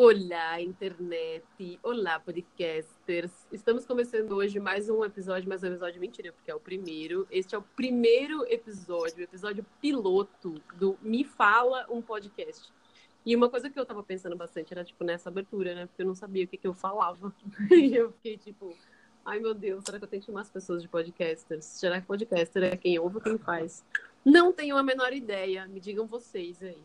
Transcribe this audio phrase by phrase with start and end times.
[0.00, 1.80] Olá, internet!
[1.82, 3.32] Olá, podcasters!
[3.50, 7.26] Estamos começando hoje mais um episódio, mais um episódio mentira, porque é o primeiro.
[7.28, 12.72] Este é o primeiro episódio, o episódio piloto do Me Fala um Podcast.
[13.26, 15.86] E uma coisa que eu tava pensando bastante era, tipo, nessa abertura, né?
[15.86, 17.34] Porque eu não sabia o que, que eu falava.
[17.68, 18.72] e eu fiquei, tipo,
[19.24, 21.64] ai meu Deus, será que eu tenho que chamar as pessoas de podcasters?
[21.64, 23.84] Será que podcaster é quem ouve ou quem faz?
[24.24, 26.84] Não tenho a menor ideia, me digam vocês aí.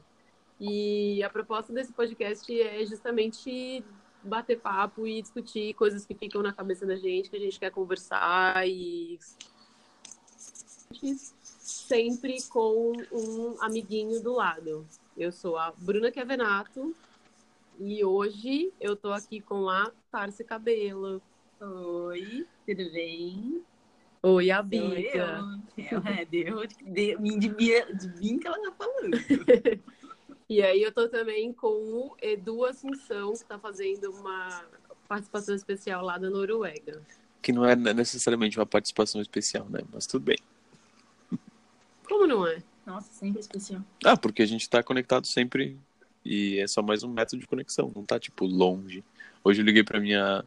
[0.65, 3.83] E a proposta desse podcast é justamente
[4.23, 7.69] bater papo e discutir coisas que ficam na cabeça da gente, que a gente quer
[7.69, 9.19] conversar e
[11.27, 14.87] sempre com um amiguinho do lado.
[15.17, 16.95] Eu sou a Bruna Kevenato
[17.77, 21.21] e hoje eu tô aqui com a Tarsi Cabelo.
[21.59, 23.61] Oi, tudo bem?
[24.21, 25.43] Oi, a Bica.
[26.17, 29.17] É, deu de, de, de, de mim que ela tá falando.
[30.49, 34.63] E aí eu tô também com o Edu Assunção, que tá fazendo uma
[35.07, 37.01] participação especial lá da Noruega.
[37.41, 39.79] Que não é necessariamente uma participação especial, né?
[39.91, 40.37] Mas tudo bem.
[42.07, 42.61] Como não é?
[42.85, 43.81] Nossa, sempre especial.
[44.03, 45.77] Ah, porque a gente tá conectado sempre
[46.23, 49.03] e é só mais um método de conexão, não tá tipo longe.
[49.43, 50.43] Hoje eu liguei pra minha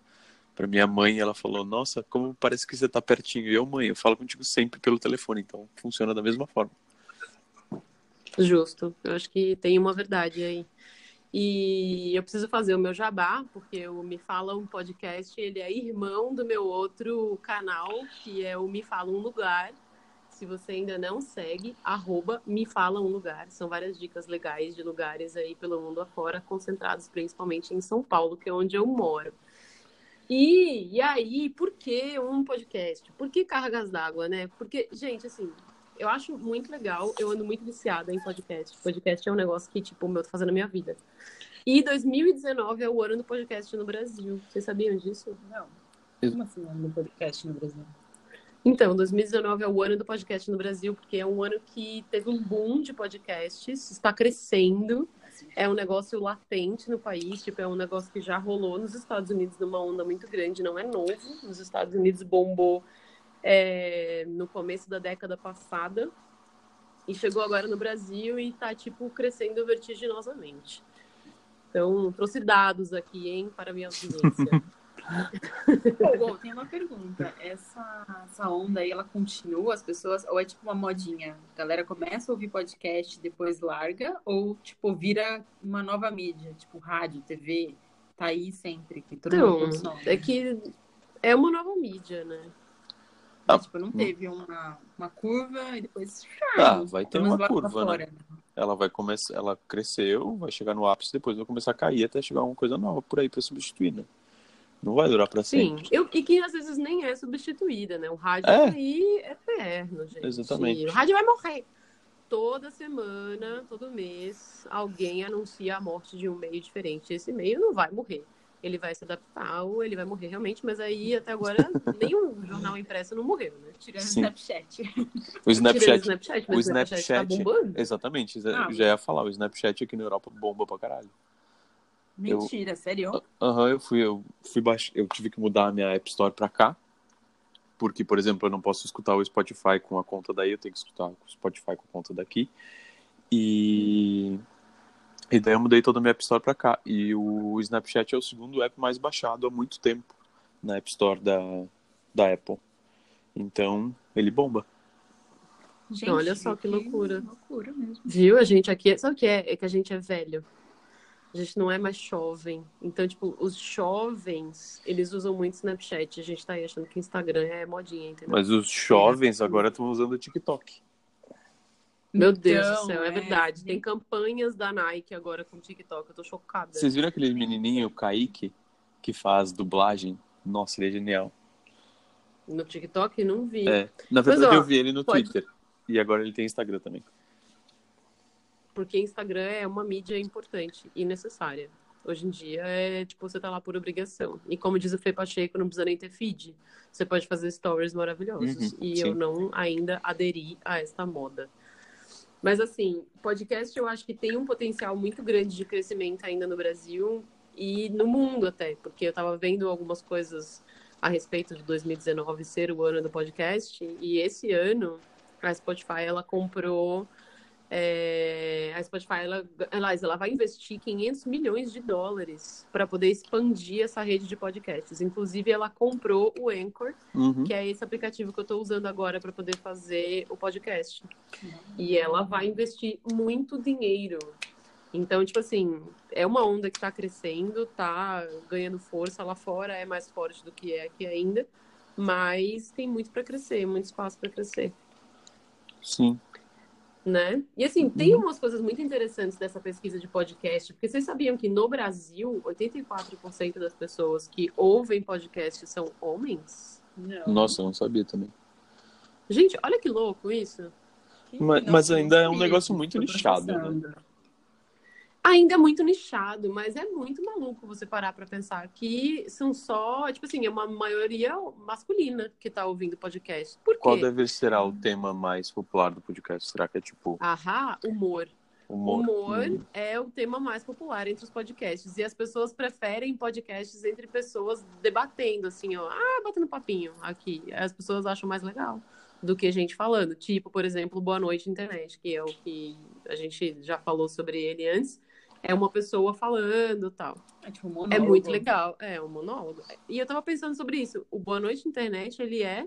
[0.55, 3.47] para minha mãe e ela falou: "Nossa, como parece que você tá pertinho".
[3.47, 6.71] E eu, mãe, eu falo contigo sempre pelo telefone, então funciona da mesma forma.
[8.39, 8.95] Justo.
[9.03, 10.67] Eu acho que tem uma verdade aí.
[11.33, 15.71] E eu preciso fazer o meu jabá, porque o Me Fala um podcast, ele é
[15.71, 17.91] irmão do meu outro canal,
[18.23, 19.73] que é o Me Fala um Lugar.
[20.31, 23.51] Se você ainda não segue, arroba Me Fala um Lugar.
[23.51, 28.37] São várias dicas legais de lugares aí pelo mundo afora, concentrados principalmente em São Paulo,
[28.37, 29.33] que é onde eu moro.
[30.29, 33.11] E, e aí, por que um podcast?
[33.13, 34.49] Por que cargas d'água, né?
[34.59, 35.53] Porque, gente, assim,
[35.99, 38.77] eu acho muito legal, eu ando muito viciada em podcast.
[38.83, 40.97] Podcast é um negócio que, tipo, eu tô fazendo na minha vida.
[41.65, 44.41] E 2019 é o ano do podcast no Brasil.
[44.49, 45.37] Vocês sabiam disso?
[45.51, 45.67] Não.
[46.21, 47.85] Como assim o ano do podcast no Brasil?
[48.65, 52.29] Então, 2019 é o ano do podcast no Brasil, porque é um ano que teve
[52.29, 55.09] um boom de podcasts, está crescendo,
[55.55, 59.31] é um negócio latente no país, tipo, é um negócio que já rolou nos Estados
[59.31, 61.15] Unidos numa onda muito grande, não é novo.
[61.43, 62.83] Nos Estados Unidos bombou
[63.49, 66.11] é, no começo da década passada
[67.07, 70.83] e chegou agora no Brasil e está tipo crescendo vertiginosamente.
[71.71, 74.63] Então trouxe dados aqui, hein, para minha audiência.
[76.19, 77.33] Bom, tem uma pergunta.
[77.39, 81.37] Essa, essa onda aí, ela continua as pessoas ou é tipo uma modinha?
[81.55, 86.79] A galera começa a ouvir podcast, depois larga ou tipo vira uma nova mídia, tipo
[86.79, 87.77] rádio, TV,
[88.17, 90.03] tá aí sempre que todo então, mundo consome.
[90.05, 90.61] É que
[91.23, 92.41] é uma nova mídia, né?
[93.49, 96.27] Ah, tipo, não teve uma, uma curva e depois.
[96.59, 98.09] Ah, vai ter uma curva, né?
[98.57, 102.21] Ela vai começar, ela cresceu, vai chegar no ápice, depois vai começar a cair até
[102.21, 104.05] chegar uma coisa nova por aí para substituir, né?
[104.83, 105.85] Não vai durar para sempre.
[105.85, 108.11] Sim, eu, e que às vezes nem é substituída, né?
[108.11, 108.69] O rádio é.
[108.71, 110.27] aí é eterno, gente.
[110.27, 110.87] Exatamente.
[110.87, 111.65] O rádio vai morrer.
[112.29, 117.15] Toda semana, todo mês, alguém anuncia a morte de um meio diferente.
[117.15, 118.25] Esse meio não vai morrer
[118.67, 122.77] ele vai se adaptar ou ele vai morrer realmente, mas aí até agora nenhum jornal
[122.77, 123.73] impresso não morreu, né?
[123.79, 124.83] Tirando o Snapchat.
[125.45, 127.81] O Snapchat, o Snapchat, mas o Snapchat, Snapchat tá bombando.
[127.81, 131.11] Exatamente, ah, já ia falar, o Snapchat aqui na Europa bomba pra caralho.
[132.17, 133.23] Mentira, eu, sério?
[133.41, 134.91] Aham, uh, eu fui, eu fui baix...
[134.95, 136.75] eu tive que mudar a minha App Store pra cá.
[137.79, 140.73] Porque, por exemplo, eu não posso escutar o Spotify com a conta daí, eu tenho
[140.73, 142.49] que escutar o Spotify com a conta daqui.
[143.31, 144.39] E
[145.31, 146.79] e daí eu mudei toda a minha App Store pra cá.
[146.87, 150.15] E o Snapchat é o segundo app mais baixado há muito tempo
[150.63, 151.39] na App Store da,
[152.15, 152.59] da Apple.
[153.35, 154.65] Então, ele bomba.
[155.91, 157.23] Gente, olha só que, que loucura.
[157.25, 158.03] loucura mesmo.
[158.05, 158.39] Viu?
[158.39, 158.97] A gente aqui.
[158.99, 159.53] Sabe o que é?
[159.53, 160.45] É que a gente é velho.
[161.35, 162.65] A gente não é mais jovem.
[162.81, 166.21] Então, tipo, os jovens, eles usam muito Snapchat.
[166.21, 168.35] A gente tá aí achando que Instagram é modinha, entendeu?
[168.35, 170.81] Mas os jovens agora estão usando o TikTok.
[172.17, 173.65] Meu Deus então, do céu, é, é verdade.
[173.65, 176.73] Tem campanhas da Nike agora com TikTok, eu tô chocada.
[176.73, 178.53] Vocês viram aquele menininho, o Kaique,
[179.03, 180.19] que faz dublagem?
[180.45, 181.33] Nossa, ele é genial.
[182.47, 183.25] No TikTok?
[183.25, 183.69] Não vi.
[183.69, 183.91] É.
[184.11, 185.25] Na verdade, Mas, ó, eu vi ele no pode...
[185.25, 185.49] Twitter.
[185.89, 187.03] E agora ele tem Instagram também.
[188.75, 191.71] Porque Instagram é uma mídia importante e necessária.
[192.05, 194.41] Hoje em dia é tipo, você tá lá por obrigação.
[194.49, 196.55] E como diz o Fê Pacheco, não precisa nem ter feed.
[196.93, 198.73] Você pode fazer stories maravilhosos.
[198.73, 199.09] Uhum, e sim.
[199.09, 201.49] eu não ainda aderi a esta moda.
[202.43, 206.57] Mas assim, podcast eu acho que tem um potencial muito grande de crescimento ainda no
[206.57, 207.25] Brasil
[207.57, 210.63] e no mundo até, porque eu estava vendo algumas coisas
[211.01, 214.99] a respeito de 2019 ser o ano do podcast e esse ano
[215.43, 217.07] a Spotify ela comprou
[217.69, 223.83] É, a Spotify, ela, ela, ela vai investir 500 milhões de dólares para poder expandir
[223.83, 225.01] essa rede de podcasts.
[225.01, 227.45] Inclusive, ela comprou o Anchor, Uhum.
[227.45, 231.03] que é esse aplicativo que eu estou usando agora para poder fazer o podcast.
[231.77, 234.19] E ela vai investir muito dinheiro.
[234.95, 235.83] Então, tipo assim,
[236.13, 240.53] é uma onda que está crescendo, tá ganhando força lá fora, é mais forte do
[240.53, 241.47] que é aqui ainda,
[241.97, 244.73] mas tem muito para crescer, muito espaço para crescer
[245.83, 246.19] Sim.
[247.07, 247.41] Né?
[247.57, 251.49] E assim, tem umas coisas muito interessantes dessa pesquisa de podcast, porque vocês sabiam que
[251.49, 256.83] no Brasil, 84% das pessoas que ouvem podcast são homens?
[256.97, 257.33] Não.
[257.33, 258.33] Nossa, eu não sabia também.
[259.31, 260.73] Gente, olha que louco isso.
[261.31, 263.93] Que Mas- mas ainda é um negócio muito nichado, né?
[265.29, 270.11] Ainda é muito nichado, mas é muito maluco você parar pra pensar que são só,
[270.13, 271.35] tipo assim, é uma maioria
[271.67, 273.59] masculina que tá ouvindo podcast.
[273.65, 273.81] Por quê?
[273.81, 276.49] Qual deve ser o tema mais popular do podcast?
[276.49, 278.29] Será que é tipo Ahá, humor.
[278.69, 279.01] humor?
[279.01, 279.61] Humor Hum.
[279.75, 281.97] é o tema mais popular entre os podcasts.
[281.99, 285.89] E as pessoas preferem podcasts entre pessoas debatendo, assim, ó.
[285.91, 287.43] Ah, batendo papinho aqui.
[287.53, 288.81] As pessoas acham mais legal
[289.21, 290.15] do que gente falando.
[290.15, 292.77] Tipo, por exemplo, Boa Noite Internet, que é o que
[293.09, 295.01] a gente já falou sobre ele antes.
[295.49, 297.17] É uma pessoa falando tal.
[297.43, 298.77] É tipo um É muito legal.
[298.81, 299.63] É um monólogo.
[299.89, 301.07] E eu tava pensando sobre isso.
[301.11, 302.67] O Boa Noite Internet, ele é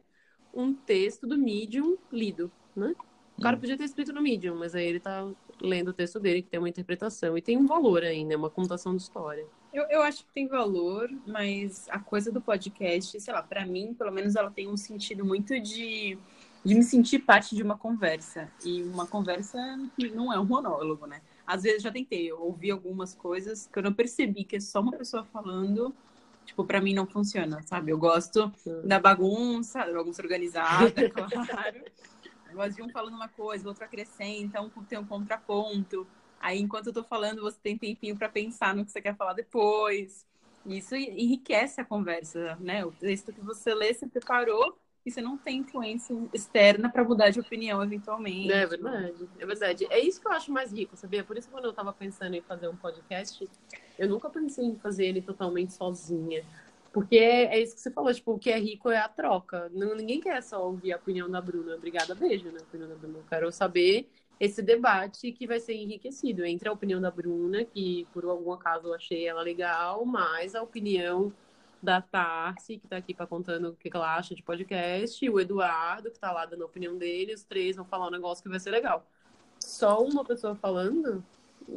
[0.53, 2.95] um texto do Medium lido, né?
[3.37, 3.59] O cara Hum.
[3.59, 5.29] podia ter escrito no Medium, mas aí ele tá
[5.61, 7.37] lendo o texto dele, que tem uma interpretação.
[7.37, 9.45] E tem um valor ainda, é uma contação de história.
[9.71, 13.93] Eu, eu acho que tem valor, mas a coisa do podcast, sei lá, pra mim,
[13.93, 16.17] pelo menos ela tem um sentido muito de,
[16.65, 18.51] de me sentir parte de uma conversa.
[18.65, 19.57] E uma conversa
[19.95, 21.21] que não é um monólogo, né?
[21.49, 24.81] Às vezes já tentei, eu ouvi algumas coisas que eu não percebi que é só
[24.81, 25.91] uma pessoa falando.
[26.45, 27.91] Tipo, pra mim não funciona, sabe?
[27.91, 28.51] Eu gosto
[28.85, 31.83] da bagunça, da bagunça organizada, claro.
[32.51, 36.05] Eu gosto de um falando uma coisa, o outro acrescenta, um tem um contraponto.
[36.39, 39.33] Aí, enquanto eu tô falando, você tem tempinho para pensar no que você quer falar
[39.33, 40.27] depois.
[40.67, 42.85] Isso enriquece a conversa, né?
[42.85, 44.77] O texto que você lê, você preparou
[45.09, 48.51] você não tem influência externa para mudar de opinião eventualmente.
[48.51, 49.87] É verdade, é verdade.
[49.89, 51.23] É isso que eu acho mais rico, sabia?
[51.23, 53.47] Por isso, quando eu tava pensando em fazer um podcast,
[53.97, 56.43] eu nunca pensei em fazer ele totalmente sozinha.
[56.91, 59.69] Porque é, é isso que você falou, tipo, o que é rico é a troca.
[59.73, 61.75] Não, ninguém quer só ouvir a opinião da Bruna.
[61.75, 62.59] Obrigada, beijo, né?
[62.61, 63.19] Opinião da Bruna.
[63.19, 64.09] Eu quero saber
[64.39, 68.87] esse debate que vai ser enriquecido entre a opinião da Bruna, que por algum acaso
[68.87, 71.31] eu achei ela legal, mais a opinião
[71.81, 75.39] da Tarsi, que tá aqui para contando o que ela acha de podcast, e o
[75.39, 78.49] Eduardo, que tá lá dando a opinião dele, os três vão falar um negócio que
[78.49, 79.05] vai ser legal.
[79.59, 81.23] Só uma pessoa falando,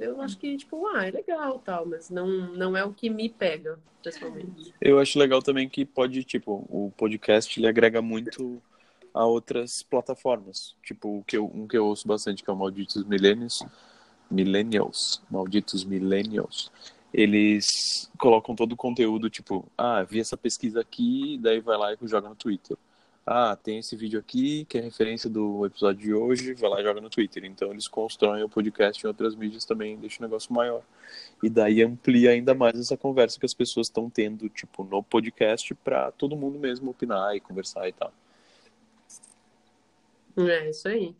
[0.01, 3.29] eu acho que, tipo, ah, é legal tal, mas não, não é o que me
[3.29, 4.75] pega, pessoalmente.
[4.81, 8.61] Eu acho legal também que pode, tipo, o podcast ele agrega muito
[9.15, 10.75] a outras plataformas.
[10.83, 13.63] Tipo, o que eu, um que eu ouço bastante, que é o Malditos Millennials.
[14.31, 15.23] Millennials.
[15.31, 16.71] Malditos Millennials.
[17.13, 21.99] Eles colocam todo o conteúdo, tipo, ah, vi essa pesquisa aqui, daí vai lá e
[22.03, 22.77] joga no Twitter.
[23.25, 26.85] Ah, tem esse vídeo aqui, que é referência do episódio de hoje, vai lá e
[26.85, 27.45] joga no Twitter.
[27.45, 30.83] Então eles constroem o podcast em outras mídias também, deixa o negócio maior.
[31.43, 35.73] E daí amplia ainda mais essa conversa que as pessoas estão tendo, tipo, no podcast
[35.77, 38.13] para todo mundo mesmo opinar e conversar e tal.
[40.37, 41.15] É, isso aí.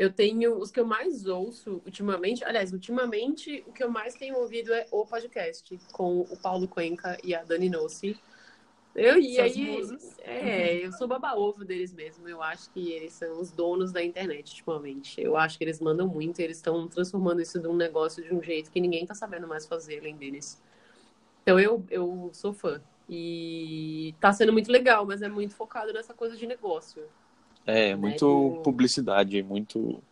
[0.00, 4.34] Eu tenho os que eu mais ouço ultimamente, aliás, ultimamente o que eu mais tenho
[4.38, 8.18] ouvido é o podcast com o Paulo Cuenca e a Dani Nossi.
[8.94, 10.18] Eu e Suas aí, musas.
[10.20, 12.26] é, eu sou baba-ovo deles mesmo.
[12.26, 15.20] Eu acho que eles são os donos da internet ultimamente.
[15.20, 18.34] Eu acho que eles mandam muito, e eles estão transformando isso de um negócio de
[18.34, 20.62] um jeito que ninguém tá sabendo mais fazer além deles.
[21.42, 22.80] Então eu, eu sou fã.
[23.06, 27.02] E tá sendo muito legal, mas é muito focado nessa coisa de negócio.
[27.66, 30.02] É, muito do- publicidade, muito.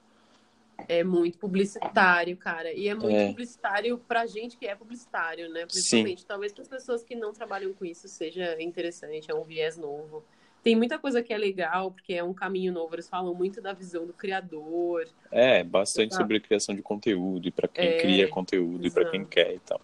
[0.89, 2.73] É muito publicitário, cara.
[2.73, 3.29] E é muito É.
[3.29, 5.67] publicitário pra gente que é publicitário, né?
[5.67, 6.25] Principalmente.
[6.25, 10.25] Talvez para as pessoas que não trabalham com isso seja interessante, é um viés novo.
[10.63, 12.95] Tem muita coisa que é legal, porque é um caminho novo.
[12.95, 15.07] Eles falam muito da visão do criador.
[15.33, 16.23] É, bastante Exato.
[16.25, 19.31] sobre criação de conteúdo e para quem É, cria conteúdo e para quem exato.
[19.35, 19.81] quer e tal.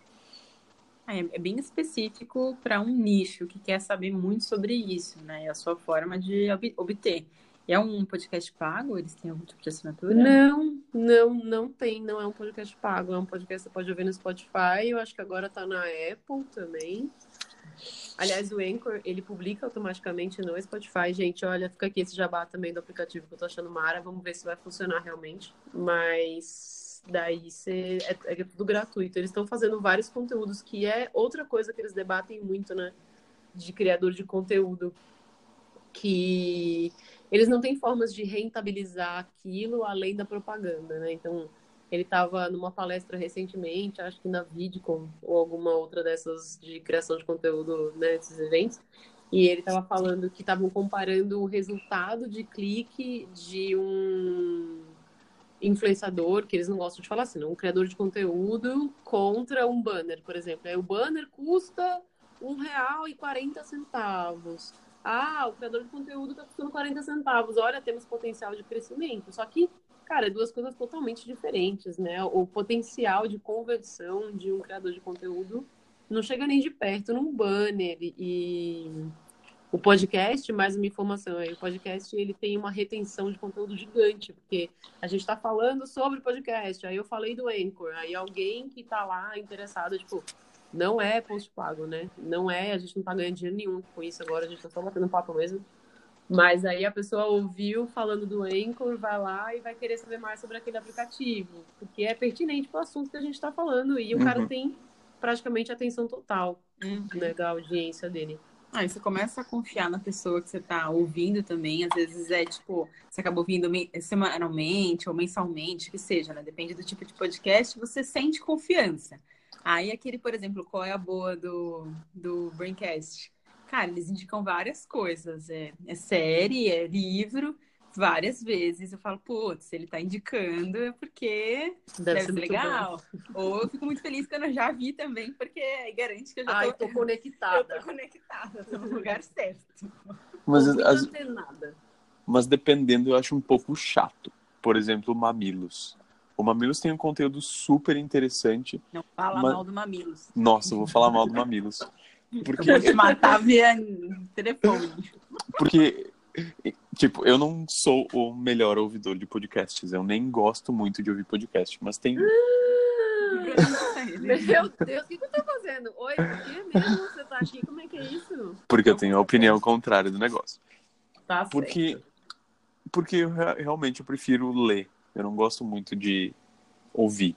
[1.07, 5.45] É, é bem específico para um nicho que quer saber muito sobre isso, né?
[5.45, 7.25] É a sua forma de ob- obter.
[7.67, 8.99] É um podcast pago?
[8.99, 10.15] Eles têm algum tipo de assinatura?
[10.15, 12.03] Não, não, não tem.
[12.03, 13.15] Não é um podcast pago.
[13.15, 14.87] É um podcast que você pode ouvir no Spotify.
[14.87, 17.11] Eu acho que agora tá na Apple também.
[18.17, 21.13] Aliás, o Anchor, ele publica automaticamente no Spotify.
[21.13, 24.01] Gente, olha, fica aqui esse jabá também do aplicativo que eu tô achando mara.
[24.01, 25.55] Vamos ver se vai funcionar realmente.
[25.73, 29.19] Mas daí você, é, é tudo gratuito.
[29.19, 32.93] Eles estão fazendo vários conteúdos, que é outra coisa que eles debatem muito, né?
[33.55, 34.95] De criador de conteúdo.
[35.93, 36.93] Que
[37.31, 41.13] eles não têm formas de rentabilizar aquilo além da propaganda, né?
[41.13, 41.49] Então,
[41.91, 47.17] ele estava numa palestra recentemente, acho que na Vidcom ou alguma outra dessas de criação
[47.17, 48.81] de conteúdo né, eventos,
[49.31, 54.83] e ele estava falando que estavam comparando o resultado de clique de um
[55.61, 60.23] influenciador, que eles não gostam de falar assim, um criador de conteúdo contra um banner,
[60.23, 60.69] por exemplo.
[60.69, 62.03] Aí o banner custa
[62.41, 64.75] um real e quarenta centavos.
[65.05, 67.59] Ah, o criador de conteúdo está custando 40 centavos.
[67.59, 69.31] Olha, temos potencial de crescimento.
[69.31, 69.69] Só que,
[70.07, 72.25] cara, duas coisas totalmente diferentes, né?
[72.25, 75.67] O potencial de conversão de um criador de conteúdo
[76.09, 77.99] não chega nem de perto num banner.
[78.01, 79.07] E
[79.75, 84.33] o podcast, mais uma informação aí, o podcast ele tem uma retenção de conteúdo gigante,
[84.33, 84.71] porque
[85.03, 89.05] a gente está falando sobre podcast, aí eu falei do Anchor, aí alguém que está
[89.05, 90.23] lá interessado, tipo,
[90.75, 92.11] não é post pago, né?
[92.19, 94.69] Não é, a gente não tá ganhando dinheiro nenhum com isso agora, a gente tá
[94.69, 95.65] só batendo papo mesmo.
[96.29, 100.41] Mas aí a pessoa ouviu falando do Anchor, vai lá e vai querer saber mais
[100.41, 104.01] sobre aquele aplicativo, porque é pertinente para o assunto que a gente está falando.
[104.01, 104.25] E o uhum.
[104.25, 104.75] cara tem
[105.21, 107.07] praticamente atenção total uhum.
[107.15, 108.41] né, da audiência dele.
[108.73, 111.85] Aí você começa a confiar na pessoa que você está ouvindo também.
[111.85, 116.43] Às vezes é tipo, você acaba ouvindo semanalmente ou mensalmente, que seja, né?
[116.43, 119.21] Depende do tipo de podcast, você sente confiança.
[119.65, 123.33] Aí aquele, por exemplo, qual é a boa do, do Braincast?
[123.67, 125.49] Cara, eles indicam várias coisas.
[125.49, 127.57] É, é série, é livro,
[127.97, 128.93] várias vezes.
[128.93, 133.01] Eu falo, putz, ele tá indicando é porque deve, deve ser legal.
[133.31, 133.41] Bom.
[133.41, 135.63] Ou eu fico muito feliz que eu já vi também, porque
[135.97, 137.75] garante que eu já Ai, tô, tô conectada.
[137.75, 139.91] Eu tô conectada, tô no lugar certo.
[140.47, 141.11] Mas, as...
[142.27, 144.31] Mas dependendo, eu acho um pouco chato.
[144.61, 145.97] Por exemplo, Mamilos.
[146.37, 148.83] O Mamilos tem um conteúdo super interessante.
[148.93, 149.53] Não fala mas...
[149.53, 150.29] mal do Mamilos.
[150.35, 151.81] Nossa, eu vou falar mal do Mamilos.
[152.45, 152.71] Porque...
[152.71, 153.77] Eu vou te matar via
[154.35, 154.93] telefone.
[155.57, 156.13] Porque
[156.97, 159.93] Tipo, eu não sou o melhor ouvidor de podcasts.
[159.93, 162.17] Eu nem gosto muito de ouvir podcast, mas tem.
[164.21, 164.69] Meu Deus,
[165.05, 165.93] o que, eu tô fazendo?
[165.97, 167.65] Oi, por que mesmo você tá aqui?
[167.65, 168.57] Como é que é isso?
[168.67, 170.61] Porque eu tenho a opinião contrária do negócio.
[171.27, 172.05] Tá porque, certo.
[172.91, 174.89] porque eu realmente eu prefiro ler.
[175.15, 176.33] Eu não gosto muito de
[176.93, 177.37] ouvir.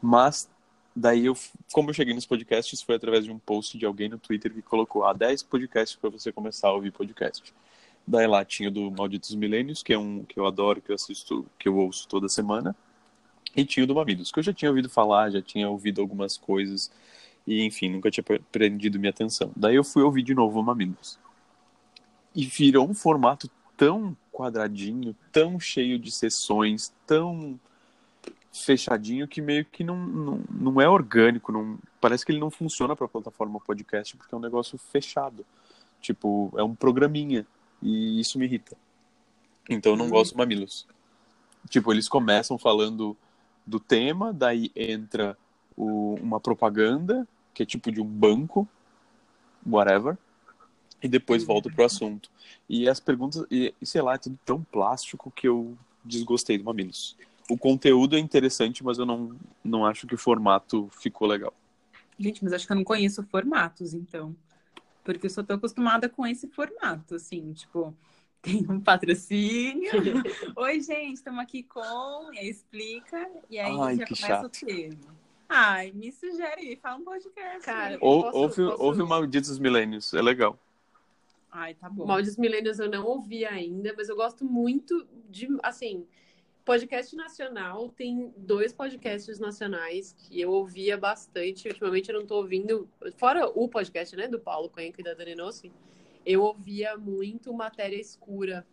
[0.00, 0.48] Mas
[0.94, 1.36] daí eu,
[1.72, 4.62] como eu cheguei nos podcasts, foi através de um post de alguém no Twitter que
[4.62, 7.52] colocou ah, 10 podcasts para você começar a ouvir podcast.
[8.06, 11.44] Daí lá tinha do Malditos Milênios, que é um que eu adoro, que eu assisto,
[11.58, 12.74] que eu ouço toda semana.
[13.54, 16.36] E tinha o do Mamilos, que eu já tinha ouvido falar, já tinha ouvido algumas
[16.36, 16.90] coisas.
[17.46, 19.50] E, enfim, nunca tinha prendido minha atenção.
[19.56, 21.18] Daí eu fui ouvir de novo o Mamilos.
[22.34, 27.58] E virou um formato tão quadradinho, tão cheio de sessões, tão
[28.52, 31.50] fechadinho que meio que não, não, não é orgânico.
[31.50, 35.44] Não, parece que ele não funciona para a plataforma podcast porque é um negócio fechado.
[36.02, 37.46] Tipo, é um programinha.
[37.82, 38.76] E isso me irrita.
[39.70, 40.10] Então eu não hum.
[40.10, 40.86] gosto de mamilos.
[41.70, 43.16] Tipo, eles começam falando
[43.66, 45.36] do tema, daí entra
[45.74, 48.68] o, uma propaganda, que é tipo de um banco,
[49.66, 50.16] whatever,
[51.02, 51.48] e depois uhum.
[51.48, 52.30] volta pro assunto.
[52.68, 57.16] E as perguntas, e, sei lá, é tudo tão plástico que eu desgostei do Mamilos.
[57.48, 61.54] O conteúdo é interessante, mas eu não, não acho que o formato ficou legal.
[62.18, 64.34] Gente, mas acho que eu não conheço formatos, então.
[65.04, 67.94] Porque eu só tô acostumada com esse formato, assim, tipo,
[68.42, 69.90] tem um patrocínio.
[70.56, 72.32] Oi, gente, estamos aqui com.
[72.32, 74.46] E aí explica, e aí Ai, já começa chato.
[74.46, 75.16] o tema.
[75.48, 77.64] Ai, me sugere, fala um podcast.
[77.64, 78.82] Cara, Ou, posso, ouve, posso...
[78.82, 80.58] ouve o Malditos Milênios, é legal.
[81.58, 82.04] Ai, tá bom.
[82.04, 86.06] Malditos Milênios eu não ouvi ainda, mas eu gosto muito de, assim,
[86.66, 91.68] Podcast nacional, tem dois podcasts nacionais que eu ouvia bastante.
[91.68, 95.36] Ultimamente eu não estou ouvindo, fora o podcast, né, do Paulo Cuenca e da Dani
[95.36, 95.70] Nossi,
[96.26, 98.66] eu ouvia muito Matéria Escura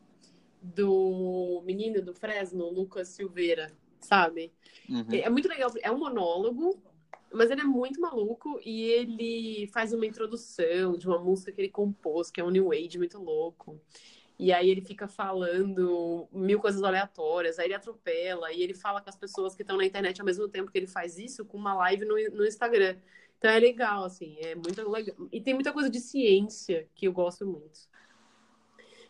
[0.59, 4.51] do menino do Fresno, Lucas Silveira, sabe?
[4.89, 5.05] Uhum.
[5.11, 6.81] É muito legal, é um monólogo,
[7.33, 11.69] mas ele é muito maluco e ele faz uma introdução de uma música que ele
[11.69, 13.81] compôs, que é um New Age muito louco.
[14.37, 19.09] E aí ele fica falando mil coisas aleatórias, aí ele atropela, e ele fala com
[19.09, 21.73] as pessoas que estão na internet ao mesmo tempo que ele faz isso com uma
[21.75, 22.97] live no, no Instagram.
[23.37, 25.15] Então é legal, assim, é muito legal.
[25.31, 27.91] E tem muita coisa de ciência que eu gosto muito.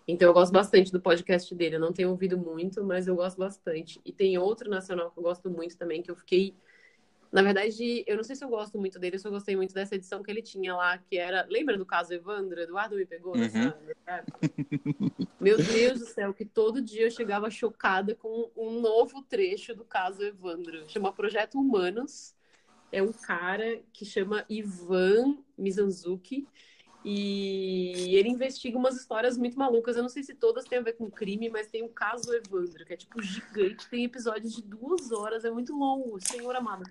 [0.08, 1.75] Então eu gosto bastante do podcast dele.
[1.75, 4.01] Eu não tenho ouvido muito, mas eu gosto bastante.
[4.03, 6.56] E tem outro nacional que eu gosto muito também, que eu fiquei
[7.34, 9.96] na verdade, eu não sei se eu gosto muito dele, eu só gostei muito dessa
[9.96, 11.48] edição que ele tinha lá, que era.
[11.50, 12.62] Lembra do caso Evandro?
[12.62, 13.74] Eduardo me pegou uhum.
[15.42, 19.84] Meu Deus do céu, que todo dia eu chegava chocada com um novo trecho do
[19.84, 20.88] caso Evandro.
[20.88, 22.36] Chama Projeto Humanos.
[22.92, 26.48] É um cara que chama Ivan Mizanzuki.
[27.06, 29.98] E ele investiga umas histórias muito malucas.
[29.98, 32.86] Eu não sei se todas têm a ver com crime, mas tem o caso Evandro,
[32.86, 36.84] que é tipo gigante, tem episódios de duas horas, é muito longo, senhor amado.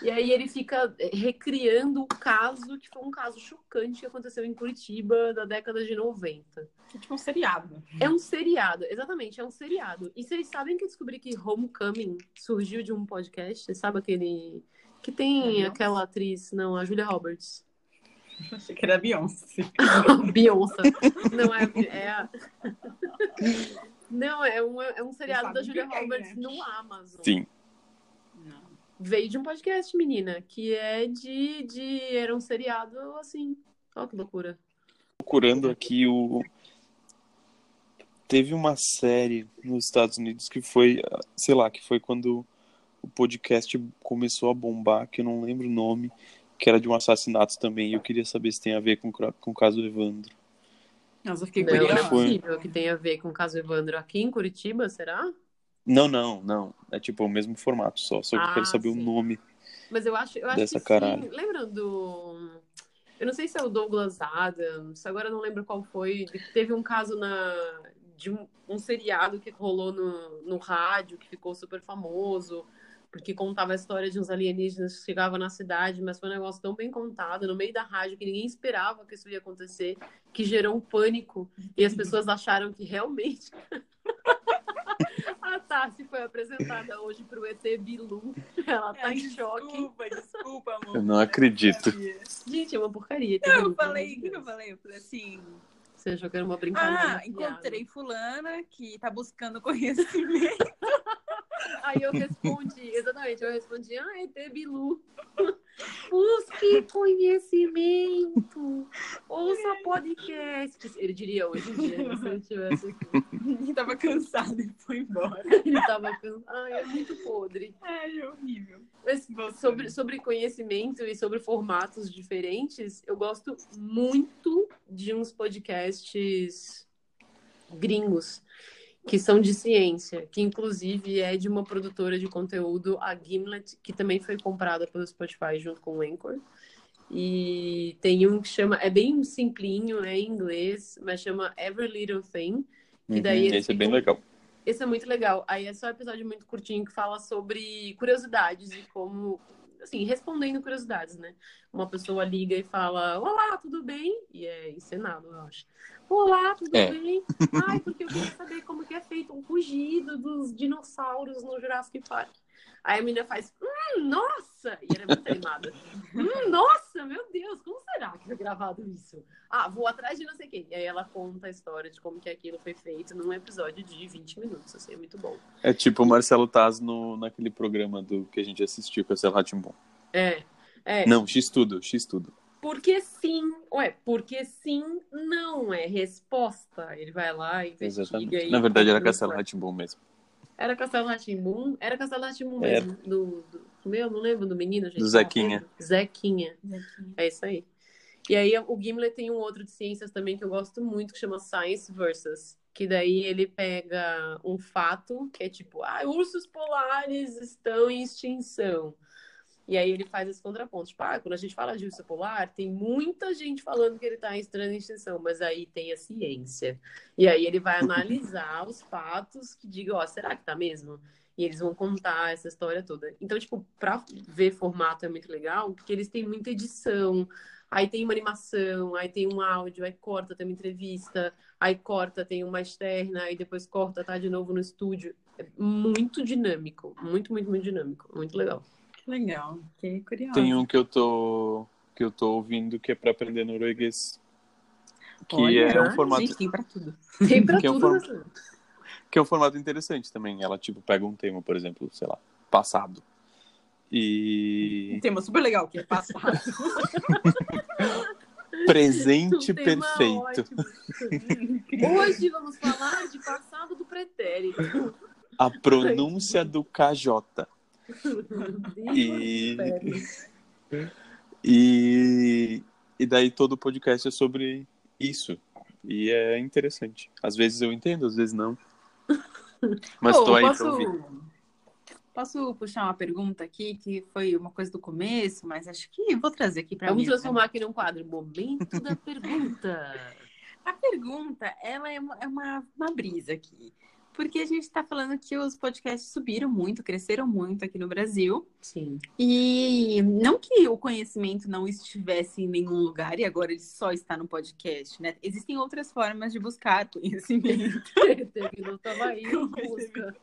[0.00, 4.44] E aí ele fica eh, recriando o caso, que foi um caso chocante que aconteceu
[4.44, 6.68] em Curitiba da década de 90.
[6.94, 7.82] É tipo um seriado.
[8.00, 10.12] É um seriado, exatamente, é um seriado.
[10.14, 13.74] E vocês sabem que eu descobri que Homecoming surgiu de um podcast?
[13.74, 14.62] Sabe aquele.
[15.02, 17.67] Que tem aquela atriz, não, a Julia Roberts.
[18.52, 19.62] Achei que era Beyoncé.
[20.32, 20.82] Beyoncé.
[21.32, 22.28] Não, é, é a...
[24.10, 26.42] Não, é um, é um seriado da Julia é, Roberts né?
[26.42, 27.20] no Amazon.
[27.22, 27.46] Sim.
[28.44, 28.62] Não.
[28.98, 32.16] Veio de um podcast, menina, que é de, de.
[32.16, 33.56] Era um seriado assim.
[33.94, 34.58] Olha que loucura.
[35.18, 36.42] Procurando aqui o.
[38.26, 41.00] Teve uma série nos Estados Unidos que foi,
[41.34, 42.44] sei lá, que foi quando
[43.02, 46.10] o podcast começou a bombar, que eu não lembro o nome,
[46.58, 47.90] que era de um assassinato também.
[47.90, 50.34] E eu queria saber se tem a ver com, com o caso Evandro.
[51.24, 52.08] Nossa, eu fiquei Não, não é curiosa.
[52.08, 52.24] Foi.
[52.24, 55.32] possível que tenha a ver com o caso Evandro aqui em Curitiba, será?
[55.84, 56.74] Não, não, não.
[56.92, 58.22] É tipo o mesmo formato só.
[58.22, 59.00] Só que eu Ah, quero saber sim.
[59.00, 59.38] o nome.
[59.90, 61.22] Mas eu acho, eu acho Dessa que caralho.
[61.22, 61.28] sim.
[61.30, 62.50] Lembra do.
[63.18, 66.26] Eu não sei se é o Douglas Adams, agora eu não lembro qual foi.
[66.52, 67.54] Teve um caso na,
[68.16, 72.64] de um, um seriado que rolou no, no rádio, que ficou super famoso,
[73.10, 76.60] porque contava a história de uns alienígenas que chegavam na cidade, mas foi um negócio
[76.60, 79.96] tão bem contado, no meio da rádio, que ninguém esperava que isso ia acontecer,
[80.32, 83.50] que gerou um pânico, e as pessoas acharam que realmente.
[85.40, 88.34] A Tassi foi apresentada hoje pro ET Bilu.
[88.66, 89.66] Ela tá em choque.
[89.66, 90.96] Desculpa, desculpa, amor.
[90.96, 91.90] Eu não acredito.
[92.46, 93.40] Gente, é uma porcaria.
[93.46, 94.72] Não, eu falei, o que eu falei?
[94.72, 95.40] Eu falei assim,
[95.96, 97.22] Você achou que era uma brincadeira?
[97.22, 100.64] ah, encontrei fulana que tá buscando conhecimento.
[101.88, 105.00] Aí eu respondi, exatamente, eu respondi, ah, ET Bilu.
[106.10, 108.86] Busque conhecimento.
[109.26, 110.90] Ouça podcast.
[110.98, 113.06] Ele diria hoje em dia, se ele tivesse aqui.
[113.62, 115.42] Ele tava cansado e foi embora.
[115.64, 116.44] Ele tava cansado.
[116.46, 117.74] Ai, é muito podre.
[117.80, 118.80] Ai, é horrível.
[119.04, 119.26] Mas
[119.58, 126.86] sobre, sobre conhecimento e sobre formatos diferentes, eu gosto muito de uns podcasts
[127.70, 128.42] gringos
[129.08, 133.92] que são de ciência, que inclusive é de uma produtora de conteúdo, a Gimlet, que
[133.92, 136.38] também foi comprada pelo Spotify junto com o Anchor.
[137.10, 142.22] E tem um que chama, é bem simplinho, é em inglês, mas chama Every Little
[142.22, 142.66] Thing.
[143.10, 144.20] Que daí Uhum, esse é bem ficam- legal.
[144.66, 145.44] esse é muito legal.
[145.48, 149.40] Aí é só um episódio muito curtinho que fala sobre curiosidades e como,
[149.82, 151.34] assim, respondendo curiosidades, né?
[151.72, 154.22] Uma pessoa liga e fala: Olá, tudo bem?
[154.30, 155.64] E é encenado, eu acho.
[156.10, 156.90] Olá, tudo É.
[156.90, 157.22] bem?
[157.54, 162.00] Ai, porque eu queria saber como que é feito um rugido dos dinossauros no Jurassic
[162.08, 162.30] Park.
[162.84, 164.78] Aí a menina faz, hum, nossa!
[164.82, 165.72] E ela é muito animada.
[166.14, 169.22] Hum, nossa, meu Deus, como será que foi gravado isso?
[169.50, 170.66] Ah, vou atrás de não sei quem.
[170.70, 174.08] E aí ela conta a história de como que aquilo foi feito num episódio de
[174.08, 175.36] 20 minutos, assim, é muito bom.
[175.62, 179.16] É tipo o Marcelo Taz no, naquele programa do que a gente assistiu com a
[179.16, 179.74] Cel Ratimbom.
[180.12, 180.42] É,
[180.84, 181.06] é.
[181.06, 182.32] Não, X tudo, X tudo.
[182.60, 183.42] Porque sim,
[183.72, 186.96] ué, porque sim não é resposta.
[186.96, 188.46] Ele vai lá, investiga Exatamente.
[188.46, 188.50] e...
[188.50, 189.00] Na verdade era.
[189.00, 190.00] Castelo Ratimbom mesmo.
[190.56, 191.76] Era Castelo Ratimbum?
[191.78, 192.96] Era Castelo Ratimbum mesmo.
[193.06, 194.98] Do, do, meu, não lembro do menino, gente.
[194.98, 195.64] Do Zequinha.
[195.80, 196.56] Zequinha.
[197.16, 197.64] É isso aí.
[198.28, 201.18] E aí o Gimlet tem um outro de ciências também que eu gosto muito, que
[201.18, 202.58] chama Science Versus.
[202.74, 208.94] Que daí ele pega um fato, que é tipo, ah, ursos polares estão em extinção.
[209.68, 210.88] E aí ele faz esse contraponto.
[210.88, 214.14] Tipo, ah, quando a gente fala de urso polar, tem muita gente falando que ele
[214.14, 216.80] está em extinção, mas aí tem a ciência.
[217.18, 220.98] E aí ele vai analisar os fatos que digam, ó, será que tá mesmo?
[221.36, 223.14] E eles vão contar essa história toda.
[223.20, 227.28] Então, tipo, pra ver formato é muito legal, porque eles têm muita edição,
[227.70, 232.24] aí tem uma animação, aí tem um áudio, aí corta, tem uma entrevista, aí corta,
[232.24, 235.14] tem uma externa, aí depois corta, tá de novo no estúdio.
[235.38, 238.10] É muito dinâmico, muito, muito, muito dinâmico.
[238.16, 238.64] Muito legal.
[239.08, 239.58] Que legal.
[239.76, 240.34] Fiquei curiosa.
[240.34, 241.64] Tem um que eu tô
[241.96, 244.20] que eu tô ouvindo que é pra aprender norueguês.
[245.26, 246.94] Que Olha, é um formato Gente, tem pra tudo.
[247.26, 248.00] Tem pra Que é um tudo.
[248.00, 248.20] form-
[249.10, 250.42] que é um formato interessante também.
[250.42, 252.18] Ela tipo pega um tema, por exemplo, sei lá,
[252.50, 253.02] passado.
[253.90, 256.38] Um E tema super legal, que é passado.
[258.66, 260.44] presente Um perfeito.
[261.96, 264.94] Hoje vamos falar de passado do pretérito.
[265.38, 267.46] A pronúncia do KJ.
[268.94, 269.56] E-.
[271.42, 272.62] E,
[272.98, 274.66] e daí todo o podcast é sobre
[274.98, 275.38] isso.
[275.84, 277.10] E é interessante.
[277.22, 278.58] Às vezes eu entendo, às vezes não.
[280.00, 281.04] Mas Pô, tô aí posso, pra ouvir.
[282.12, 286.30] Posso puxar uma pergunta aqui, que foi uma coisa do começo, mas acho que vou
[286.30, 287.08] trazer aqui para Vamos mim.
[287.08, 288.04] transformar aqui num quadro.
[288.04, 290.14] Momento da pergunta.
[290.64, 293.72] A pergunta, ela é uma, é uma, uma brisa aqui.
[294.18, 298.44] Porque a gente está falando que os podcasts subiram muito, cresceram muito aqui no Brasil.
[298.60, 298.98] Sim.
[299.16, 304.16] E não que o conhecimento não estivesse em nenhum lugar e agora ele só está
[304.16, 305.14] no podcast, né?
[305.22, 307.80] Existem outras formas de buscar conhecimento.
[308.34, 310.16] Teve no Tavaí em busca.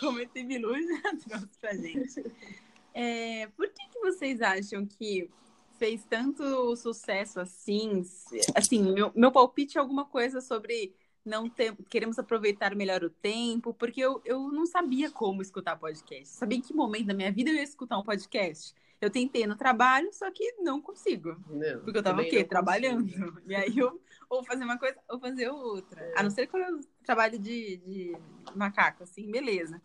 [0.00, 2.24] Como esse Bilu já trouxe pra gente.
[2.92, 5.30] É, por que, que vocês acham que
[5.78, 8.02] fez tanto sucesso assim?
[8.56, 10.92] Assim, meu, meu palpite é alguma coisa sobre
[11.24, 16.28] não ter, queremos aproveitar melhor o tempo, porque eu, eu não sabia como escutar podcast.
[16.28, 18.74] Sabia em que momento da minha vida eu ia escutar um podcast.
[19.00, 21.36] Eu tentei no trabalho, só que não consigo.
[21.48, 22.44] Não, Porque eu tava o quê?
[22.44, 23.04] Trabalhando.
[23.04, 23.40] consigo.
[23.48, 26.00] E aí eu ou fazer uma coisa ou fazer outra.
[26.00, 26.12] É.
[26.16, 28.16] A não ser quando eu trabalho de, de
[28.54, 29.82] macaco, assim, beleza.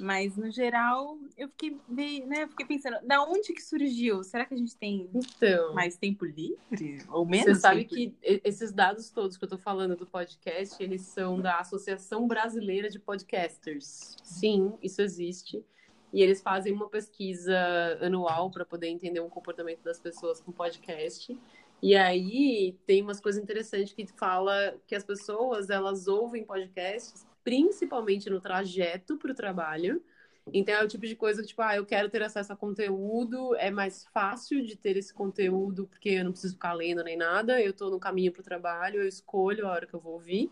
[0.00, 2.44] Mas no geral, eu fiquei meio, né?
[2.44, 4.22] eu Fiquei pensando, da onde que surgiu?
[4.24, 6.98] Será que a gente tem Então, mais tempo livre?
[7.08, 7.46] Ou menos?
[7.46, 11.40] você sabe que e- esses dados todos que eu tô falando do podcast, eles são
[11.40, 14.16] da Associação Brasileira de Podcasters.
[14.22, 15.64] Sim, isso existe.
[16.12, 17.56] E eles fazem uma pesquisa
[18.00, 21.38] anual para poder entender o comportamento das pessoas com podcast.
[21.82, 28.28] E aí tem umas coisas interessantes que fala que as pessoas elas ouvem podcasts principalmente
[28.30, 30.02] no trajeto para o trabalho.
[30.52, 33.54] Então é o tipo de coisa que, tipo, ah, eu quero ter acesso a conteúdo,
[33.56, 37.60] é mais fácil de ter esse conteúdo, porque eu não preciso ficar lendo nem nada,
[37.60, 40.50] eu tô no caminho para o trabalho, eu escolho a hora que eu vou ouvir.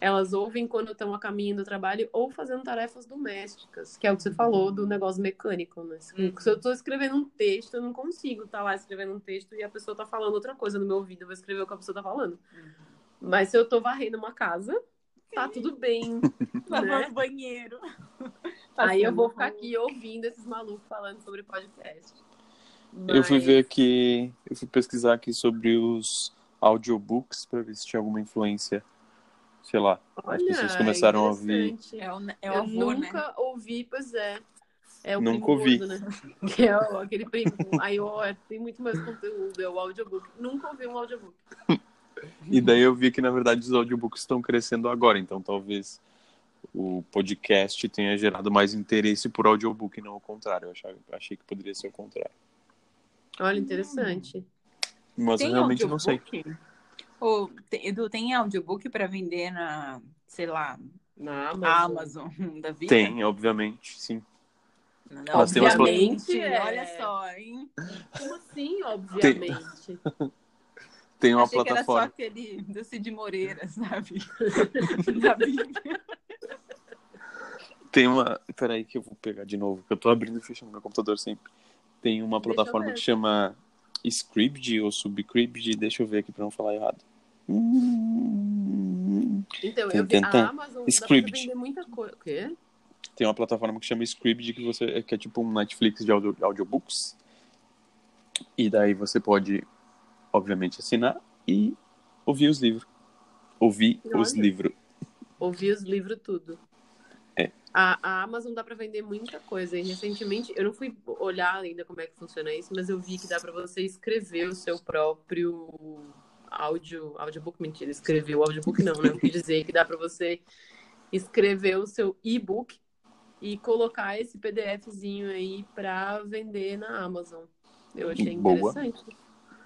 [0.00, 4.16] Elas ouvem quando estão a caminho do trabalho ou fazendo tarefas domésticas, que é o
[4.16, 5.98] que você falou do negócio mecânico, né?
[6.00, 6.32] Se Uhum.
[6.38, 9.62] se eu tô escrevendo um texto, eu não consigo estar lá escrevendo um texto e
[9.62, 11.76] a pessoa tá falando outra coisa no meu ouvido, eu vou escrever o que a
[11.76, 12.38] pessoa tá falando.
[13.20, 14.80] Mas se eu tô varrendo uma casa,
[15.34, 16.20] tá tudo bem.
[16.68, 17.08] Lavando né?
[17.08, 17.78] o banheiro.
[18.76, 22.14] Aí eu vou ficar aqui ouvindo esses malucos falando sobre podcast.
[23.06, 27.86] Eu fui Mas- ver aqui, eu fui pesquisar aqui sobre os audiobooks para ver se
[27.86, 28.82] tinha alguma influência,
[29.62, 30.00] sei lá.
[30.24, 31.76] Olha, pessoas começaram a ouvir.
[31.94, 33.06] É o, é o Eu avô, né?
[33.06, 34.40] nunca ouvi, pois é.
[35.04, 35.78] É o Nunca ouvi.
[35.78, 36.00] né?
[36.56, 37.52] Que é o- aquele primo.
[37.80, 40.26] Aí ó, tem muito mais conteúdo, é o audiobook.
[40.38, 41.34] Nunca ouvi um audiobook.
[42.50, 46.00] E daí eu vi que, na verdade, os audiobooks estão crescendo agora, então talvez
[46.74, 50.66] o podcast tenha gerado mais interesse por audiobook, não o contrário.
[50.66, 52.30] Eu achava, achei que poderia ser o contrário.
[53.40, 54.44] Olha, interessante.
[55.16, 56.16] Mas eu Tem realmente não sei.
[56.18, 56.56] audiobook?
[57.20, 60.78] Ou, tem, Edu, tem audiobook para vender na, sei lá,
[61.16, 62.28] Na Amazon, Amazon.
[62.60, 62.88] da vida?
[62.88, 64.22] Tem, obviamente, sim.
[65.10, 66.60] Não, obviamente, É.
[66.60, 67.68] olha só, hein?
[68.16, 69.98] Como assim, obviamente?
[70.16, 70.30] Tem
[71.34, 72.04] uma Achei que era só plataforma.
[72.06, 74.18] aquele do Cid Moreira, sabe?
[75.20, 76.00] da Bíblia.
[77.90, 78.40] Tem uma.
[78.54, 81.18] Peraí, que eu vou pegar de novo, que eu tô abrindo e fechando meu computador
[81.18, 81.50] sempre.
[82.00, 83.56] Tem uma plataforma que chama
[84.04, 86.98] Scribd ou Subscribd, deixa eu ver aqui pra não falar errado.
[89.62, 90.40] Então, Tem, eu vi tem, tem.
[90.40, 91.40] a Amazon dá pra Script.
[91.40, 92.14] vender muita coisa.
[92.14, 92.54] O quê?
[93.16, 96.36] Tem uma plataforma que chama Scribd, que, você, que é tipo um Netflix de audio,
[96.40, 97.16] audiobooks.
[98.56, 99.64] E daí você pode,
[100.32, 101.74] obviamente, assinar e
[102.24, 102.86] ouvir os livros.
[103.58, 104.40] Ouvir os Olha.
[104.40, 104.72] livros.
[105.38, 106.58] Ouvi os livros tudo.
[107.36, 107.50] É.
[107.72, 109.78] A, a Amazon dá pra vender muita coisa.
[109.78, 113.18] E recentemente, eu não fui olhar ainda como é que funciona isso, mas eu vi
[113.18, 116.12] que dá pra você escrever o seu próprio
[116.50, 119.10] áudio, audiobook, mentira, escrever o audiobook não, né?
[119.10, 120.40] Eu quis dizer que dá pra você
[121.12, 122.78] escrever o seu e-book
[123.40, 127.44] e colocar esse PDFzinho aí pra vender na Amazon.
[127.94, 128.56] Eu achei Boa.
[128.56, 129.04] interessante.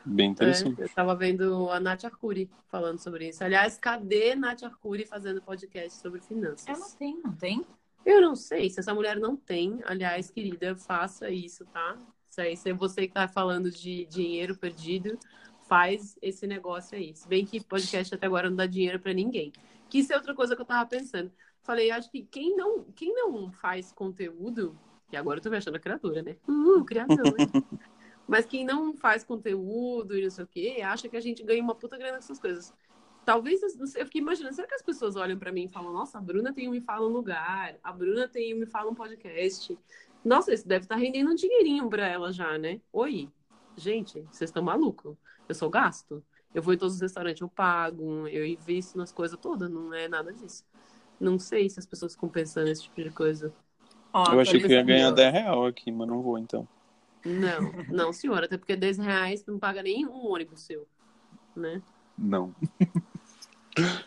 [0.04, 0.80] Bem interessante.
[0.80, 3.42] É, eu tava vendo a Nath Arcuri falando sobre isso.
[3.44, 6.66] Aliás, cadê Nath Arcuri fazendo podcast sobre finanças?
[6.68, 7.64] Ela tem, não tem?
[8.04, 9.80] Eu não sei se essa mulher não tem.
[9.84, 11.96] Aliás, querida, faça isso, tá?
[12.28, 15.18] Isso aí, se é você que tá falando de dinheiro perdido,
[15.68, 17.14] faz esse negócio aí.
[17.14, 19.52] Se bem que podcast até agora não dá dinheiro pra ninguém.
[19.88, 21.30] Que isso é outra coisa que eu tava pensando.
[21.62, 24.76] Falei, acho que quem não, quem não faz conteúdo,
[25.12, 26.36] e agora eu tô me achando a criadora, né?
[26.48, 27.22] Uh, criadora.
[28.26, 31.62] Mas quem não faz conteúdo e não sei o quê, acha que a gente ganha
[31.62, 32.72] uma puta grana com essas coisas.
[33.24, 35.92] Talvez, não sei, eu fiquei imaginando, será que as pessoas olham pra mim e falam,
[35.92, 38.90] nossa, a Bruna tem um Me Fala um Lugar, a Bruna tem um Me Fala
[38.90, 39.78] um Podcast.
[40.24, 42.80] Nossa, isso deve estar rendendo um dinheirinho pra ela já, né?
[42.92, 43.28] Oi,
[43.76, 45.16] gente, vocês estão malucos.
[45.48, 46.22] Eu sou gasto.
[46.54, 50.06] Eu vou em todos os restaurantes, eu pago, eu invisto nas coisas todas, não é
[50.06, 50.64] nada disso.
[51.18, 53.54] Não sei se as pessoas ficam pensando nesse tipo de coisa.
[54.12, 55.14] Ó, Eu achei que eu ia ganhar nisso.
[55.14, 56.68] 10 real aqui, mas não vou então.
[57.24, 60.86] Não, não, senhora, até porque 10 reais não paga nem um ônibus seu,
[61.54, 61.82] né?
[62.18, 62.54] Não.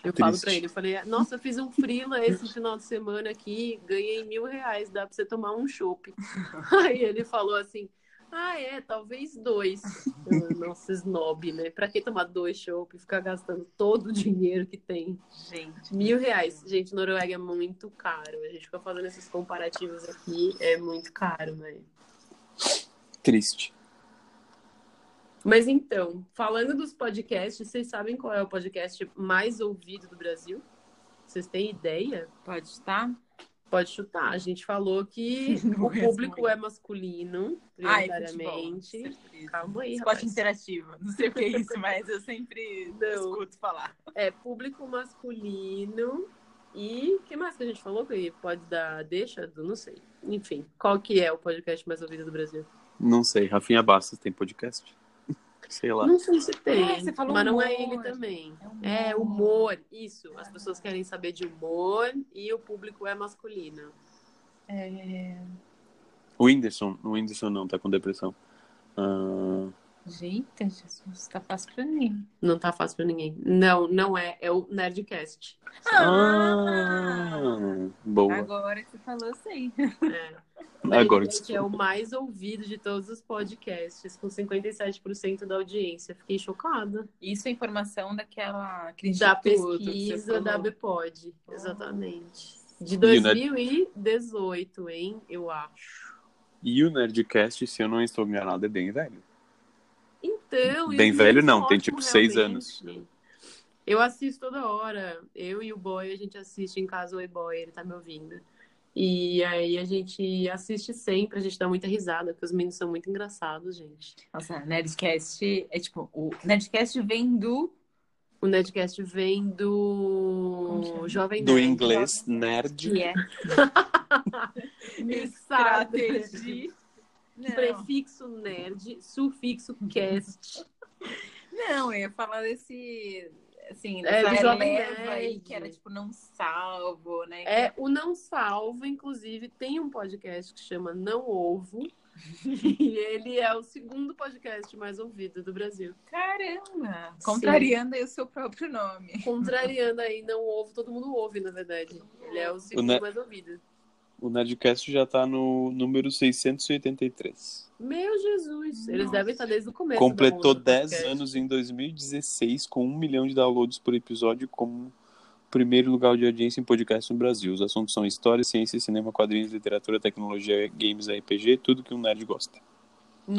[0.04, 0.44] Eu falo Triste.
[0.46, 4.24] pra ele, eu falei, nossa, eu fiz um freela esse final de semana aqui, ganhei
[4.24, 6.14] mil reais, dá pra você tomar um chopp.
[6.86, 7.90] Aí ele falou assim,
[8.32, 9.82] ah, é, talvez dois.
[10.58, 11.70] Nossa, snob, né?
[11.70, 15.18] Pra que tomar dois chopp e ficar gastando todo o dinheiro que tem?
[15.50, 16.62] Gente, Mil reais.
[16.68, 18.38] Gente, Noruega é muito caro.
[18.44, 21.84] A gente fica fazendo esses comparativos aqui, é muito caro, velho.
[23.26, 23.74] Triste.
[25.44, 30.62] Mas então, falando dos podcasts, vocês sabem qual é o podcast mais ouvido do Brasil?
[31.26, 32.30] Vocês têm ideia?
[32.44, 33.12] pode estar?
[33.68, 34.32] Pode chutar.
[34.32, 39.18] A gente falou que o público é masculino, prioritariamente.
[39.48, 40.32] Calma aí, Esporte rapaz.
[40.32, 40.92] interativo.
[41.02, 43.10] Não sei o que é isso, mas eu sempre Não.
[43.10, 43.98] escuto falar.
[44.14, 46.30] É público masculino.
[46.76, 49.52] E o que mais que a gente falou que pode dar deixa?
[49.56, 49.96] Não sei.
[50.22, 52.64] Enfim, qual que é o podcast mais ouvido do Brasil?
[53.00, 53.48] Não sei.
[53.48, 54.96] Rafinha Bastos tem podcast?
[55.70, 56.06] Sei lá.
[56.06, 57.94] Não sei se tem, É, você falou mas não é humor.
[57.94, 58.54] ele também.
[58.82, 60.32] É É, humor, isso.
[60.38, 63.92] As pessoas querem saber de humor e o público é masculino.
[64.68, 65.38] É...
[66.38, 66.98] O Whindersson.
[67.04, 68.34] O Whindersson não, tá com depressão.
[68.96, 69.68] Ah,
[70.08, 72.26] Gente, Jesus, tá fácil pra mim.
[72.42, 73.36] Não tá fácil pra ninguém.
[73.44, 74.38] Não, não é.
[74.40, 75.58] É o Nerdcast.
[75.86, 78.36] ah, boa.
[78.36, 79.72] Agora que você falou, sei.
[79.78, 80.36] É.
[80.84, 86.14] O Agora Nerdcast é o mais ouvido de todos os podcasts, com 57% da audiência.
[86.14, 87.10] Fiquei chocada.
[87.20, 88.92] Isso é informação daquela...
[89.20, 90.58] Da que pesquisa da.
[90.60, 91.34] Bpod.
[91.52, 92.64] Exatamente.
[92.80, 95.22] De E o Nerd- 2018, hein?
[95.28, 96.14] Eu acho.
[96.62, 99.24] E o Nerdcast, se eu não estou enganado, é bem velho.
[100.56, 103.06] Então, Bem o velho não, tem tipo seis realmente.
[103.86, 105.22] Eu assisto toda hora.
[105.36, 108.40] Eu e o boy, a gente assiste em casa, oi boy, ele tá me ouvindo.
[108.96, 112.90] E aí a gente assiste sempre, a gente dá muita risada, porque os meninos são
[112.90, 114.16] muito engraçados, gente.
[114.34, 116.10] Nossa, Nerdcast é tipo...
[116.14, 117.74] O Nerdcast vem do...
[118.42, 121.04] O Nerdcast vem do?
[121.08, 121.68] Jovem Do Nerd.
[121.68, 122.90] inglês, nerd.
[122.92, 123.14] Que é...
[125.04, 125.98] Mixado.
[127.36, 127.52] Não.
[127.52, 130.66] Prefixo nerd, sufixo cast.
[131.52, 133.30] Não, eu ia falar desse.
[133.70, 135.40] Assim, É, dessa do Jovem Nerd.
[135.40, 137.44] que era tipo não salvo, né?
[137.46, 141.82] É, o Não Salvo, inclusive, tem um podcast que chama Não Ovo.
[142.46, 145.94] e ele é o segundo podcast mais ouvido do Brasil.
[146.06, 147.16] Caramba!
[147.26, 149.22] Contrariando aí o seu próprio nome.
[149.24, 152.02] Contrariando aí, não ovo, todo mundo ouve, na verdade.
[152.22, 153.60] Ele é o segundo Ne- mais ouvido.
[154.26, 157.72] O Nerdcast já tá no número 683.
[157.80, 158.88] Meu Jesus!
[158.88, 159.18] Eles Nossa.
[159.18, 160.00] devem estar desde o começo.
[160.00, 161.12] Completou do 10 podcast.
[161.12, 164.92] anos em 2016, com 1 milhão de downloads por episódio, como
[165.52, 167.54] primeiro lugar de audiência em podcast no Brasil.
[167.54, 172.26] Os assuntos são história, ciência, cinema, quadrinhos, literatura, tecnologia, games, RPG, tudo que um nerd
[172.26, 172.60] gosta.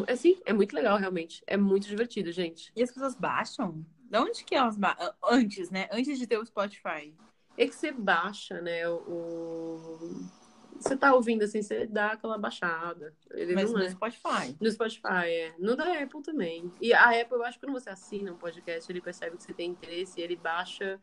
[0.07, 1.43] É sim, é muito legal, realmente.
[1.49, 2.71] É muito divertido, gente.
[2.77, 3.85] E as pessoas baixam?
[4.09, 5.13] De onde que elas baixam?
[5.29, 5.89] Antes, né?
[5.91, 7.13] Antes de ter o Spotify.
[7.59, 8.89] É que você baixa, né?
[8.89, 10.29] O...
[10.79, 13.15] Você tá ouvindo assim, você dá aquela baixada.
[13.33, 13.91] Ele Mas não no é.
[13.91, 14.57] Spotify.
[14.61, 15.55] No Spotify, é.
[15.59, 16.71] No da Apple também.
[16.81, 19.53] E a Apple, eu acho que quando você assina um podcast, ele percebe que você
[19.55, 21.01] tem interesse e ele baixa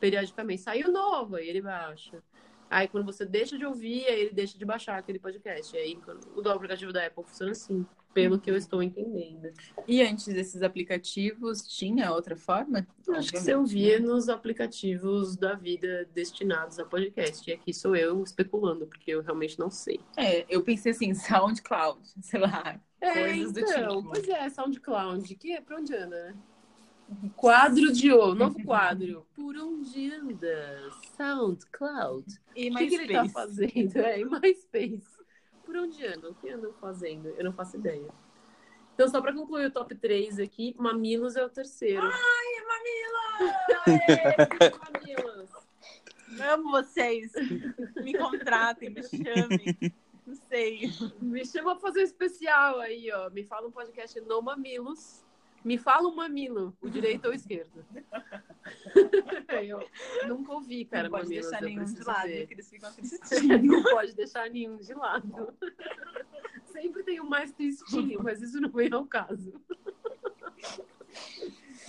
[0.00, 0.62] periodicamente.
[0.62, 2.22] Saiu novo, aí ele baixa.
[2.68, 5.76] Aí quando você deixa de ouvir, aí ele deixa de baixar aquele podcast.
[5.76, 7.86] Aí quando- o do aplicativo da Apple funciona assim,
[8.16, 9.52] pelo que eu estou entendendo.
[9.86, 12.86] E antes desses aplicativos, tinha outra forma?
[13.10, 14.06] Acho que você ouvia né?
[14.06, 17.48] nos aplicativos da vida destinados a podcast.
[17.48, 20.00] E aqui sou eu especulando, porque eu realmente não sei.
[20.16, 22.80] É, eu pensei assim, SoundCloud, sei lá.
[23.02, 24.10] É, Coisas do então, tipo.
[24.10, 26.34] pois é, SoundCloud, que é pra onde anda, né?
[27.36, 29.26] Quadro de ouro, novo quadro.
[29.34, 30.90] Por onde anda?
[31.18, 32.24] SoundCloud.
[32.56, 33.98] E O que, mais que ele tá fazendo?
[33.98, 35.15] É, e MySpace.
[35.66, 36.30] Por onde andam?
[36.30, 37.28] O que andam fazendo?
[37.36, 38.08] Eu não faço ideia.
[38.94, 42.00] Então, só pra concluir o top 3 aqui, Mamilos é o terceiro.
[44.86, 45.50] Mamilos!
[46.40, 47.32] Amo vocês.
[47.96, 49.76] Me contratem, me chamem.
[50.26, 50.90] Não sei.
[51.20, 53.28] Me chama pra fazer um especial aí, ó.
[53.30, 55.25] Me fala um podcast no Mamilos.
[55.66, 57.84] Me fala um mamilo, o direito ou o esquerdo.
[60.22, 61.50] eu nunca ouvi, cara, não pode mamilos.
[61.50, 62.46] deixar nenhum de lado, ver.
[62.46, 63.62] que eles ficam tristinhos.
[63.64, 65.52] Não pode deixar nenhum de lado.
[66.70, 69.54] Sempre tem o mais tristinho, mas isso não vem ao caso.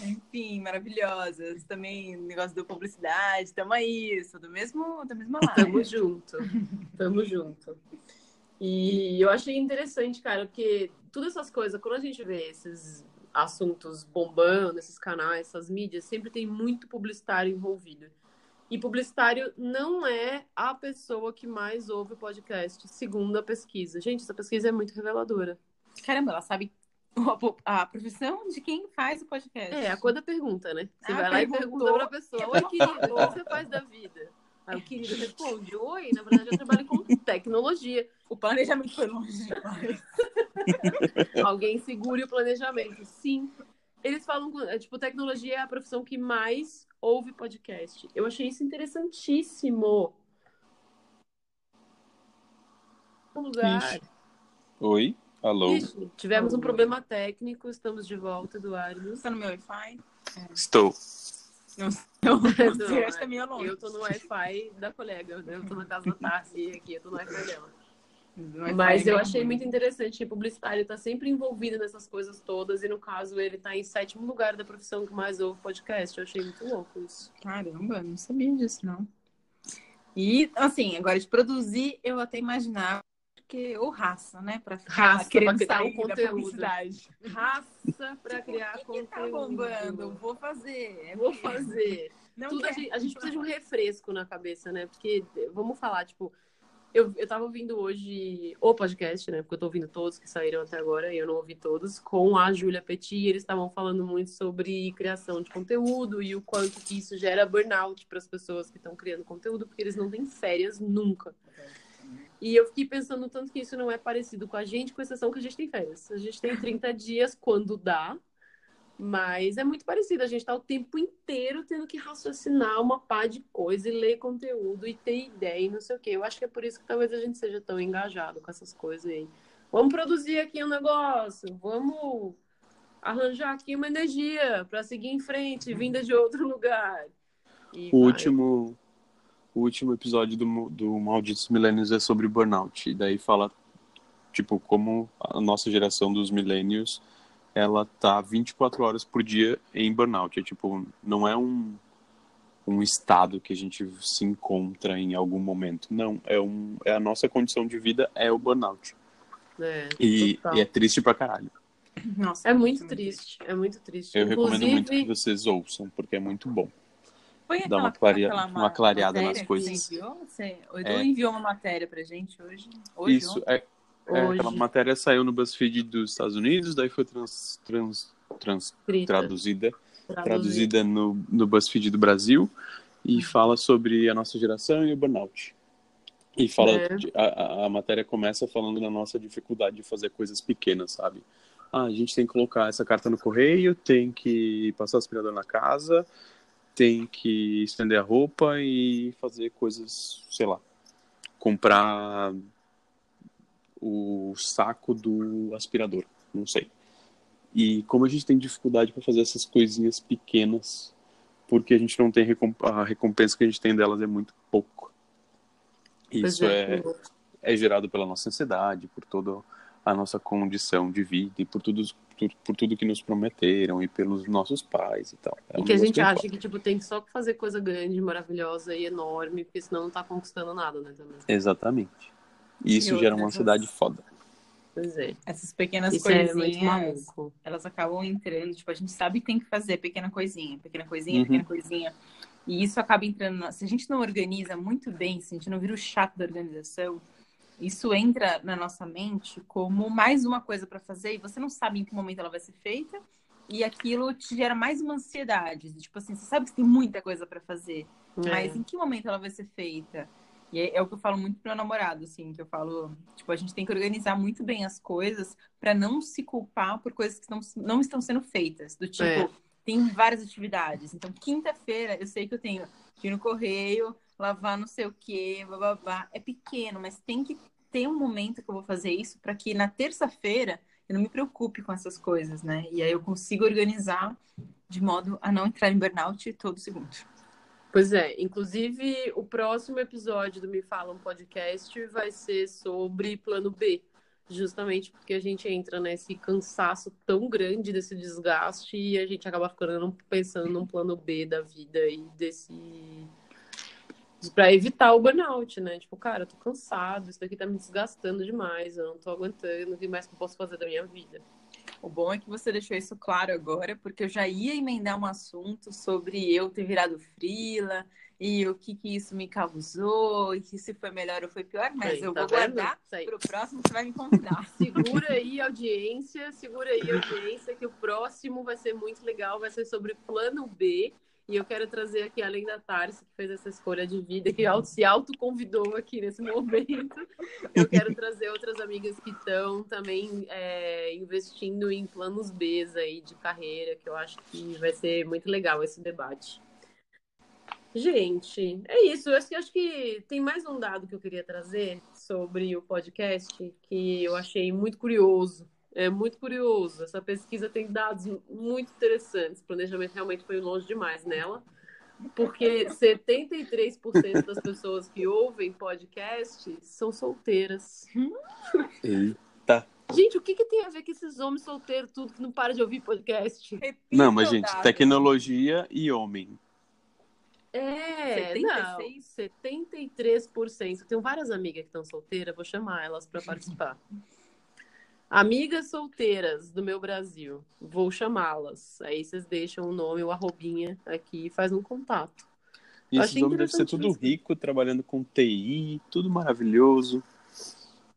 [0.01, 1.63] Enfim, maravilhosas.
[1.65, 5.61] Também negócio da publicidade, tamo aí, sou do mesmo, da mesma live.
[5.61, 6.37] Tamo junto.
[6.97, 7.77] Tamo junto.
[8.59, 13.05] E eu achei interessante, cara, porque todas essas coisas, quando a gente vê esses
[13.37, 18.07] assuntos bombando, esses canais, essas mídias, sempre tem muito publicitário envolvido.
[18.69, 24.01] E publicitário não é a pessoa que mais ouve o podcast, segundo a pesquisa.
[24.01, 25.57] Gente, essa pesquisa é muito reveladora.
[26.03, 26.73] Caramba, ela sabe
[27.63, 29.73] A profissão de quem faz o podcast.
[29.73, 30.89] É, a cor da pergunta, né?
[31.01, 33.79] Você Ah, vai lá e pergunta pra pessoa: Oi, querido, o que você faz da
[33.81, 34.31] vida?
[34.67, 38.07] Aí o querido responde: Oi, na verdade eu trabalho com tecnologia.
[38.29, 40.03] O planejamento foi longe demais.
[41.41, 43.05] Alguém segure o planejamento.
[43.05, 43.49] Sim.
[44.03, 48.09] Eles falam, é, tipo, tecnologia é a profissão que mais ouve podcast.
[48.13, 50.13] Eu achei isso interessantíssimo.
[53.33, 53.95] Um lugar.
[53.95, 54.01] Ixi.
[54.81, 55.15] Oi?
[55.41, 55.77] Alô?
[55.77, 59.15] Ixi, tivemos um problema técnico, estamos de volta, Eduardo.
[59.15, 59.99] Você tá no meu Wi-Fi?
[60.53, 60.93] Estou.
[61.77, 62.03] Não sei.
[62.23, 62.39] Eu,
[62.75, 63.67] Não, é meio longe.
[63.67, 65.55] Eu tô no Wi-Fi da colega, né?
[65.55, 67.69] eu tô na casa da Tassi aqui, eu tô no Wi-Fi dela.
[68.75, 72.87] Mas eu meio achei muito interessante, o publicitário tá sempre envolvido nessas coisas todas, e
[72.87, 76.17] no caso ele tá em sétimo lugar da profissão que mais ouve podcast.
[76.17, 77.31] Eu achei muito louco isso.
[77.41, 79.07] Caramba, não sabia disso, não.
[80.15, 83.03] E, assim, agora de produzir, eu até imaginava
[83.47, 84.61] que ou raça, né?
[84.63, 86.61] Pra ficar Raça, criar um da conteúdo.
[87.27, 89.07] Raça pra criar O que conteúdo.
[89.07, 90.13] tá bombando?
[90.15, 91.15] Vou fazer.
[91.15, 92.11] Vou fazer.
[92.35, 94.85] Não Tudo a, gente, a gente precisa de um refresco na cabeça, né?
[94.85, 96.31] Porque, vamos falar, tipo,
[96.93, 99.41] eu, eu tava ouvindo hoje o podcast, né?
[99.41, 102.37] Porque eu tô ouvindo todos que saíram até agora e eu não ouvi todos, com
[102.37, 106.79] a Júlia Petit, e eles estavam falando muito sobre criação de conteúdo e o quanto
[106.81, 110.25] que isso gera burnout para as pessoas que estão criando conteúdo, porque eles não têm
[110.25, 111.33] férias nunca.
[112.39, 115.31] E eu fiquei pensando tanto que isso não é parecido com a gente, com exceção
[115.31, 116.11] que a gente tem férias.
[116.11, 118.17] A gente tem 30 dias quando dá,
[118.97, 120.23] mas é muito parecido.
[120.23, 124.17] A gente tá o tempo inteiro tendo que raciocinar uma pá de coisa e ler
[124.17, 126.11] conteúdo e ter ideia e não sei o quê.
[126.11, 128.73] Eu acho que é por isso que talvez a gente seja tão engajado com essas
[128.73, 129.27] coisas aí.
[129.71, 132.35] Vamos produzir aqui um negócio, vamos
[133.01, 137.05] arranjar aqui uma energia para seguir em frente, vinda de outro lugar.
[137.73, 138.07] E O vai.
[138.07, 138.77] último,
[139.57, 142.87] o último episódio do, do Malditos Millennials é sobre burnout.
[142.87, 143.51] E daí fala,
[144.31, 147.01] tipo, como a nossa geração dos millennials,
[147.55, 150.39] ela tá 24 horas por dia em burnout.
[150.39, 151.73] É tipo, não é um,
[152.67, 155.87] um estado que a gente se encontra em algum momento.
[155.89, 158.95] Não, é, um, é a nossa condição de vida, é o burnout.
[159.59, 161.49] É, E, e é triste pra caralho.
[162.15, 164.15] Nossa, É muito triste, é muito triste.
[164.15, 166.69] Eu recomendo muito que Inclusive, vocês ouçam, porque é muito bom.
[167.47, 169.91] Foi Dá uma clarea- aquela uma clareada matéria nas coisas.
[169.91, 170.25] Enviou?
[170.27, 170.57] Você...
[170.73, 171.03] O Edu É.
[171.03, 172.69] enviou uma matéria pra gente hoje.
[172.95, 173.63] hoje Isso, é,
[174.07, 179.71] é, aquela matéria saiu no BuzzFeed dos Estados Unidos, daí foi trans, trans, trans- traduzida,
[180.07, 180.23] traduzida.
[180.23, 182.49] traduzida no, no BuzzFeed do Brasil
[183.05, 185.55] e fala sobre a nossa geração e o burnout.
[186.35, 186.95] E fala, É.
[186.95, 191.23] de- a- a matéria começa falando da nossa dificuldade de fazer coisas pequenas, sabe?
[191.71, 195.31] Ah, a gente tem que colocar essa carta no correio, tem que passar o aspirador
[195.33, 196.05] na casa,
[196.77, 200.59] tem que estender a roupa e fazer coisas, sei lá,
[201.39, 202.31] comprar
[203.81, 206.69] o saco do aspirador, não sei.
[207.51, 210.93] E como a gente tem dificuldade para fazer essas coisinhas pequenas,
[211.47, 214.31] porque a gente não tem recom- a recompensa que a gente tem delas é muito
[214.51, 214.91] pouco.
[216.11, 216.95] Isso é, que-
[217.41, 219.43] é gerado pela nossa ansiedade, por toda
[219.83, 221.81] a nossa condição de vida e por tudo,
[222.17, 225.37] por, por tudo que nos prometeram e pelos nossos pais e tal.
[225.49, 227.99] É E um que a gente acha que, tipo, tem que só fazer coisa grande,
[228.01, 231.17] maravilhosa e enorme, porque senão não tá conquistando nada, né, também.
[231.27, 232.11] Exatamente.
[232.65, 234.03] E isso E gera uma ansiedade foda.
[234.73, 235.15] Pois é.
[235.25, 236.61] Essas pequenas Isso é coisinhas,
[237.05, 237.33] maluco.
[237.43, 238.53] elas acabam entrando.
[238.53, 241.23] Tipo, a gente sabe que tem que fazer pequena coisinha, pequena coisinha, Uhum.
[241.25, 241.93] pequena coisinha.
[242.45, 243.37] E isso acaba entrando.
[243.39, 246.15] na- Se a gente não organiza muito bem, se a gente não vira o chato
[246.15, 247.01] da organização,
[247.59, 251.79] isso entra na nossa mente como mais uma coisa para fazer e você não sabe
[251.79, 252.99] em que momento ela vai ser feita.
[253.49, 255.71] E aquilo te gera mais uma ansiedade.
[255.73, 257.87] Tipo assim, você sabe que tem muita coisa para fazer.
[258.17, 258.57] Mas É.
[258.57, 260.09] em que momento ela vai ser feita?
[260.51, 262.95] E é, é o que eu falo muito pro meu namorado, assim, que eu falo,
[263.15, 266.93] tipo, a gente tem que organizar muito bem as coisas para não se culpar por
[266.93, 268.75] coisas que não, não estão sendo feitas.
[268.75, 269.29] Do tipo, É.
[269.65, 270.93] tem várias atividades.
[270.93, 272.65] Então, quinta-feira, eu sei que eu tenho
[272.95, 276.07] que ir no correio, lavar não sei o quê, bababá.
[276.11, 277.37] É pequeno, mas tem que
[277.71, 281.09] ter um momento que eu vou fazer isso para que na terça-feira eu não me
[281.09, 282.65] preocupe com essas coisas, né?
[282.71, 284.17] E aí eu consigo organizar
[284.69, 286.89] de modo a não entrar em burnout todo segundo.
[287.71, 293.51] Pois é, inclusive o próximo episódio do Me Fala um Podcast vai ser sobre plano
[293.51, 293.83] B,
[294.29, 299.49] justamente porque a gente entra nesse cansaço tão grande desse desgaste e a gente acaba
[299.49, 302.53] ficando pensando num plano B da vida e desse
[304.29, 305.79] para evitar o burnout, né?
[305.79, 309.73] Tipo, cara, eu tô cansado, isso daqui tá me desgastando demais, eu não tô aguentando,
[309.73, 311.21] o que mais que eu posso fazer da minha vida?
[311.81, 315.05] O bom é que você deixou isso claro agora, porque eu já ia emendar um
[315.05, 317.85] assunto sobre eu ter virado frila
[318.19, 321.71] e o que, que isso me causou, e que se foi melhor ou foi pior,
[321.75, 322.55] mas Aí, eu tá vou vendo?
[322.55, 324.47] guardar para o próximo que você vai me convidar.
[324.57, 329.65] Segura aí, audiência, segura aí, audiência, que o próximo vai ser muito legal, vai ser
[329.65, 330.93] sobre plano B.
[331.29, 334.43] E eu quero trazer aqui, além da Tarsi, que fez essa escolha de vida, que
[334.63, 336.95] se autoconvidou aqui nesse momento,
[337.53, 343.13] eu quero trazer outras amigas que estão também é, investindo em planos B aí de
[343.15, 346.41] carreira, que eu acho que vai ser muito legal esse debate.
[347.75, 349.09] Gente, é isso.
[349.09, 352.61] Eu acho que, acho que tem mais um dado que eu queria trazer sobre o
[352.61, 355.45] podcast que eu achei muito curioso.
[355.77, 356.83] É muito curioso.
[356.83, 359.43] Essa pesquisa tem dados muito interessantes.
[359.43, 361.43] O planejamento realmente foi longe demais nela.
[362.15, 367.87] Porque 73% das pessoas que ouvem podcast são solteiras.
[368.83, 369.67] Eita.
[369.93, 372.55] Gente, o que, que tem a ver com esses homens solteiros, tudo que não para
[372.55, 373.55] de ouvir podcast?
[373.55, 374.63] Repita Não, mas gente, dado.
[374.63, 376.39] tecnologia e homem.
[377.53, 378.41] É, 76?
[378.41, 379.27] não,
[379.59, 380.79] 73%.
[380.81, 383.77] Eu tenho várias amigas que estão solteiras, vou chamar elas para participar.
[385.09, 388.81] Amigas solteiras do meu Brasil, vou chamá-las.
[388.81, 392.27] Aí vocês deixam o nome, o arrobinha aqui e faz um contato.
[392.91, 397.01] E achei homens devem ser tudo rico, trabalhando com TI, tudo maravilhoso.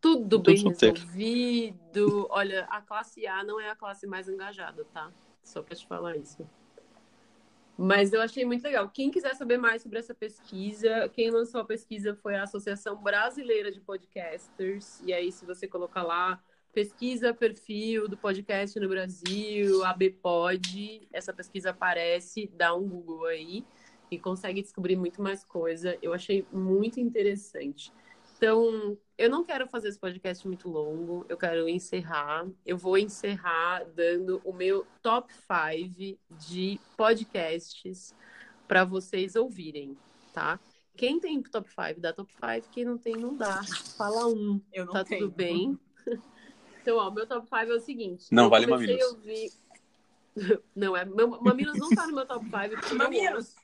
[0.00, 0.94] Tudo bem solteiro.
[0.94, 2.26] resolvido.
[2.30, 5.12] Olha, a classe A não é a classe mais engajada, tá?
[5.42, 6.48] Só para te falar isso.
[7.76, 8.88] Mas eu achei muito legal.
[8.88, 13.70] Quem quiser saber mais sobre essa pesquisa, quem lançou a pesquisa foi a Associação Brasileira
[13.72, 15.00] de Podcasters.
[15.04, 16.42] E aí, se você colocar lá,
[16.72, 23.64] pesquisa perfil do podcast no Brasil, a BPod, essa pesquisa aparece, dá um Google aí
[24.10, 25.96] e consegue descobrir muito mais coisa.
[26.02, 27.92] Eu achei muito interessante.
[28.36, 32.48] Então, eu não quero fazer esse podcast muito longo, eu quero encerrar.
[32.64, 36.18] Eu vou encerrar dando o meu top 5
[36.48, 38.14] de podcasts
[38.66, 39.96] para vocês ouvirem,
[40.32, 40.58] tá?
[40.96, 43.60] Quem tem top 5 dá top 5, quem não tem não dá.
[43.98, 45.26] Fala um, Eu não tá tenho.
[45.26, 45.78] tudo bem?
[46.80, 48.26] Então, ó, meu top 5 é o seguinte.
[48.30, 49.12] Não eu vale comecei Mamilos.
[49.12, 49.50] a ouvir...
[50.74, 52.52] Não, é, Mamilos não tá no meu top 5.
[52.52, 53.56] porque eu não Mamilos.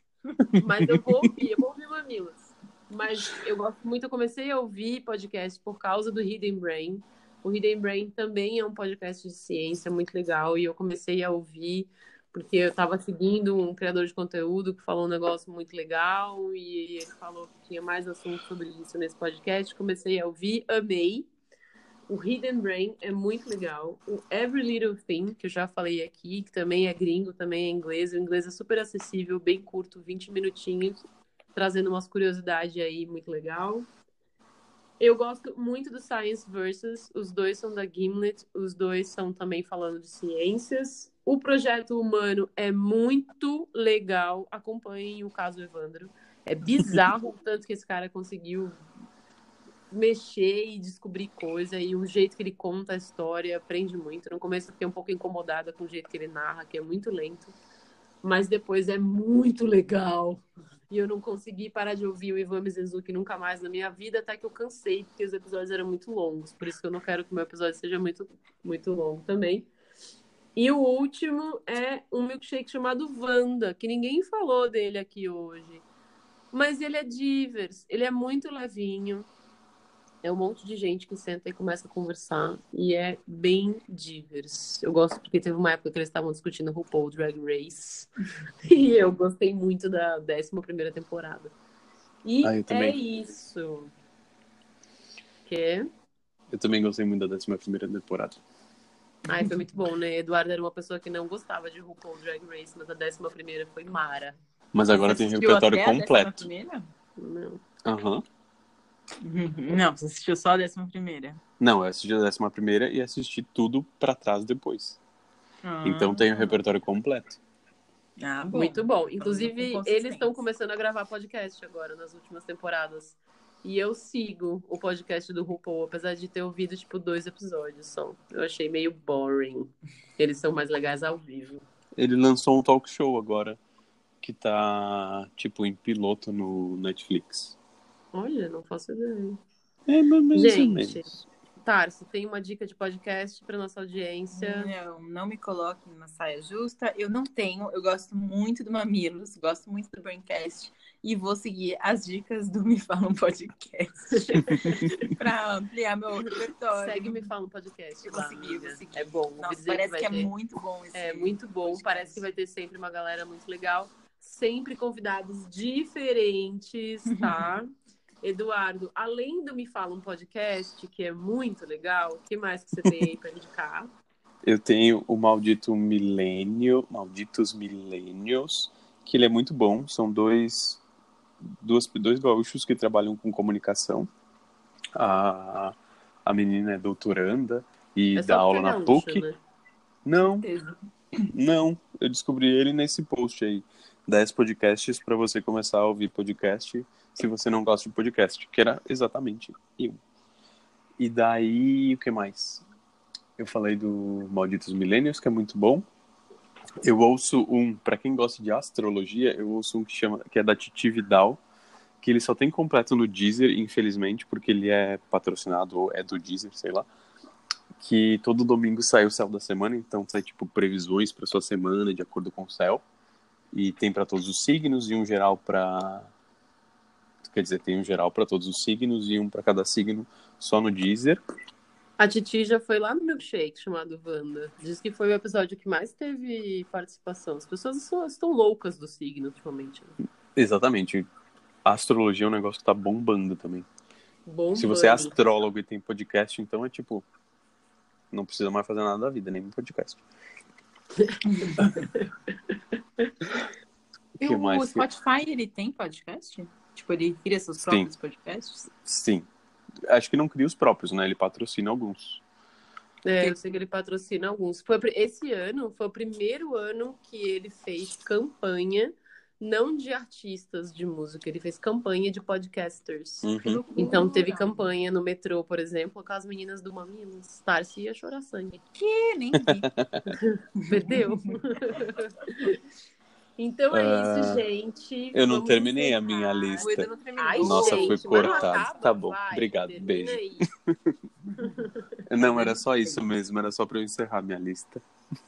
[0.65, 2.55] mas eu vou ouvir, eu vou ouvir Mamilos.
[2.91, 7.03] Mas eu gosto muito, eu comecei a ouvir podcast por causa do Hidden Brain.
[7.43, 11.31] O Hidden Brain também é um podcast de ciência muito legal e eu comecei a
[11.31, 11.89] ouvir
[12.37, 16.97] porque eu estava seguindo um criador de conteúdo que falou um negócio muito legal e
[16.97, 19.75] ele falou que tinha mais assunto sobre isso nesse podcast.
[19.75, 21.27] Comecei a ouvir, amei.
[22.09, 23.99] O Hidden Brain é muito legal.
[24.07, 27.71] O Every Little Thing, que eu já falei aqui, que também é gringo, também é
[27.71, 28.13] inglês.
[28.13, 31.05] O inglês é super acessível, bem curto, 20 minutinhos,
[31.53, 33.83] trazendo umas curiosidades aí muito legal.
[35.01, 37.11] Eu gosto muito do Science Versus.
[37.13, 41.13] Os dois são da Gimlet, os dois são também falando de ciências.
[41.25, 44.47] O projeto humano é muito legal.
[44.49, 46.09] Acompanhem o caso Evandro.
[46.47, 48.71] É bizarro o tanto que esse cara conseguiu
[49.91, 54.29] mexer e descobrir coisa e o jeito que ele conta a história prende muito.
[54.31, 56.81] No começo eu fiquei um pouco incomodada com o jeito que ele narra, que é
[56.81, 57.47] muito lento,
[58.23, 60.41] mas depois é muito legal.
[60.91, 64.21] E eu não consegui parar de ouvir o Ivan Mizanzuki nunca mais na minha vida,
[64.21, 66.53] até que eu cansei, porque os episódios eram muito longos.
[66.53, 68.29] Por isso que eu não quero que o meu episódio seja muito,
[68.63, 69.67] muito longo também.
[70.55, 75.83] E o último é um milkshake chamado Wanda, que ninguém falou dele aqui hoje.
[76.53, 79.25] Mas ele é divers, ele é muito levinho.
[80.27, 82.59] É um monte de gente que senta e começa a conversar.
[82.73, 84.83] E é bem divers.
[84.83, 88.09] Eu gosto porque teve uma época que eles estavam discutindo RuPaul Drag Race.
[88.69, 91.49] e eu gostei muito da 11 temporada.
[92.25, 93.87] E Ah, eu é isso.
[95.45, 95.87] Que?
[96.51, 98.35] Eu também gostei muito da 11 primeira temporada.
[99.29, 100.19] Ai, foi muito bom, né?
[100.19, 103.85] Eduardo era uma pessoa que não gostava de RuPaul Drag Race, mas a 11 foi
[103.85, 104.35] Mara.
[104.73, 106.49] Mas agora Você tem repertório completo.
[106.49, 106.83] 11ª?
[107.17, 107.61] Não.
[107.85, 108.23] Aham.
[109.23, 111.35] Não, você assistiu só a 11 primeira.
[111.59, 115.01] Não, eu assisti a 11 primeira e assisti tudo pra trás depois.
[115.85, 117.41] Então tem o repertório completo.
[118.23, 118.59] Ah, bom.
[118.59, 119.09] Muito bom.
[119.11, 123.17] Inclusive, eles estão começando a gravar podcast agora, nas últimas temporadas.
[123.65, 128.15] E eu sigo o podcast do RuPaul, apesar de ter ouvido, tipo, dois episódios só.
[128.31, 129.69] Eu achei meio boring.
[130.19, 131.61] Eles são mais legais ao vivo.
[131.97, 133.59] Ele lançou um talk show agora
[134.21, 137.56] que tá, tipo, em piloto no Netflix.
[138.17, 139.39] Olha, não faço ideia.
[139.87, 141.03] É, mas Gente.
[141.65, 144.65] Tarso, tem uma dica de podcast para nossa audiência.
[144.65, 146.95] Não, não me coloque numa saia justa.
[146.97, 147.69] Eu não tenho.
[147.73, 150.73] Eu gosto muito do Mamilos, gosto muito do Braincast.
[151.03, 154.33] e vou seguir as dicas do Me Fala um Podcast
[155.19, 156.93] para ampliar meu repertório.
[156.93, 158.09] Segue Me Fala um Podcast.
[158.11, 158.77] Vou lá, seguir, vou amiga.
[158.77, 158.99] seguir.
[158.99, 159.31] É bom.
[159.37, 161.63] Nossa, parece vai que, é muito bom esse É muito bom.
[161.65, 161.83] podcast.
[161.83, 163.89] Parece que vai ter sempre uma galera muito legal.
[164.21, 167.65] Sempre convidados diferentes, tá?
[168.23, 172.71] Eduardo, além do Me Fala um Podcast, que é muito legal, o que mais que
[172.71, 173.87] você tem aí pra indicar?
[174.45, 178.71] Eu tenho o Maldito Milênio, Malditos Milênios,
[179.05, 179.89] que ele é muito bom.
[179.89, 180.81] São dois,
[181.61, 184.07] duas, dois gaúchos que trabalham com comunicação.
[184.95, 185.75] A,
[186.25, 187.65] a menina é doutoranda
[187.97, 189.21] e É dá aula é na gaúcho, PUC.
[189.21, 189.35] né?
[190.05, 190.41] Não,
[191.35, 191.77] não.
[192.01, 193.65] Eu descobri ele nesse post aí.
[194.07, 196.87] 10 podcasts para você começar a ouvir podcast
[197.17, 199.95] se você não gosta de podcast, que era exatamente eu.
[200.99, 202.63] E daí, o que mais?
[203.39, 205.83] Eu falei do Malditos Milênios, que é muito bom.
[206.85, 210.43] Eu ouço um, para quem gosta de astrologia, eu ouço um que chama que é
[210.43, 211.39] da Titi Vidal,
[212.03, 216.19] que ele só tem completo no Deezer, infelizmente, porque ele é patrocinado ou é do
[216.19, 216.85] Deezer, sei lá.
[217.81, 221.95] Que todo domingo sai o céu da semana, então sai tipo previsões para sua semana
[221.95, 222.83] de acordo com o céu.
[223.55, 226.03] E tem para todos os signos e um geral para
[227.37, 230.07] quer dizer, tem um geral para todos os signos e um para cada signo
[230.39, 231.21] só no Deezer.
[231.99, 234.51] A Titi já foi lá no milkshake chamado Wanda.
[234.59, 237.37] Diz que foi o episódio que mais teve participação.
[237.37, 239.83] As pessoas estão, estão loucas do signo ultimamente.
[239.99, 240.07] Né?
[240.35, 241.07] Exatamente.
[241.63, 243.63] A astrologia é um negócio que tá bombando também.
[244.25, 244.57] Bombando.
[244.57, 247.05] Se você é astrólogo e tem podcast, então é tipo.
[248.11, 249.99] Não precisa mais fazer nada da vida, nem um podcast.
[254.19, 256.43] E que o Spotify, ele tem podcast?
[256.77, 257.71] Tipo, ele cria seus Sim.
[257.71, 258.71] próprios podcasts?
[258.85, 259.25] Sim.
[259.89, 261.05] Acho que não cria os próprios, né?
[261.05, 262.23] Ele patrocina alguns.
[263.05, 264.61] É, eu sei que ele patrocina alguns.
[264.61, 268.93] Foi, esse ano foi o primeiro ano que ele fez campanha,
[269.41, 273.23] não de artistas de música, ele fez campanha de podcasters.
[273.23, 273.65] Uhum.
[273.77, 277.41] Então teve campanha no metrô, por exemplo, com as meninas do Mamilos.
[277.45, 278.61] Tarsi ia chorar sangue.
[278.73, 279.41] Que nem vi.
[280.69, 281.21] Perdeu.
[283.39, 285.11] então é Ah, isso, gente.
[285.15, 286.89] eu não terminei a minha lista.
[287.19, 288.47] Ai, Nossa, gente, não cortado.
[288.47, 288.79] acaba?
[288.79, 290.17] Tá bom, Vai, obrigado, beijo.
[292.11, 294.81] Não, era só isso mesmo, era só pra eu encerrar minha lista.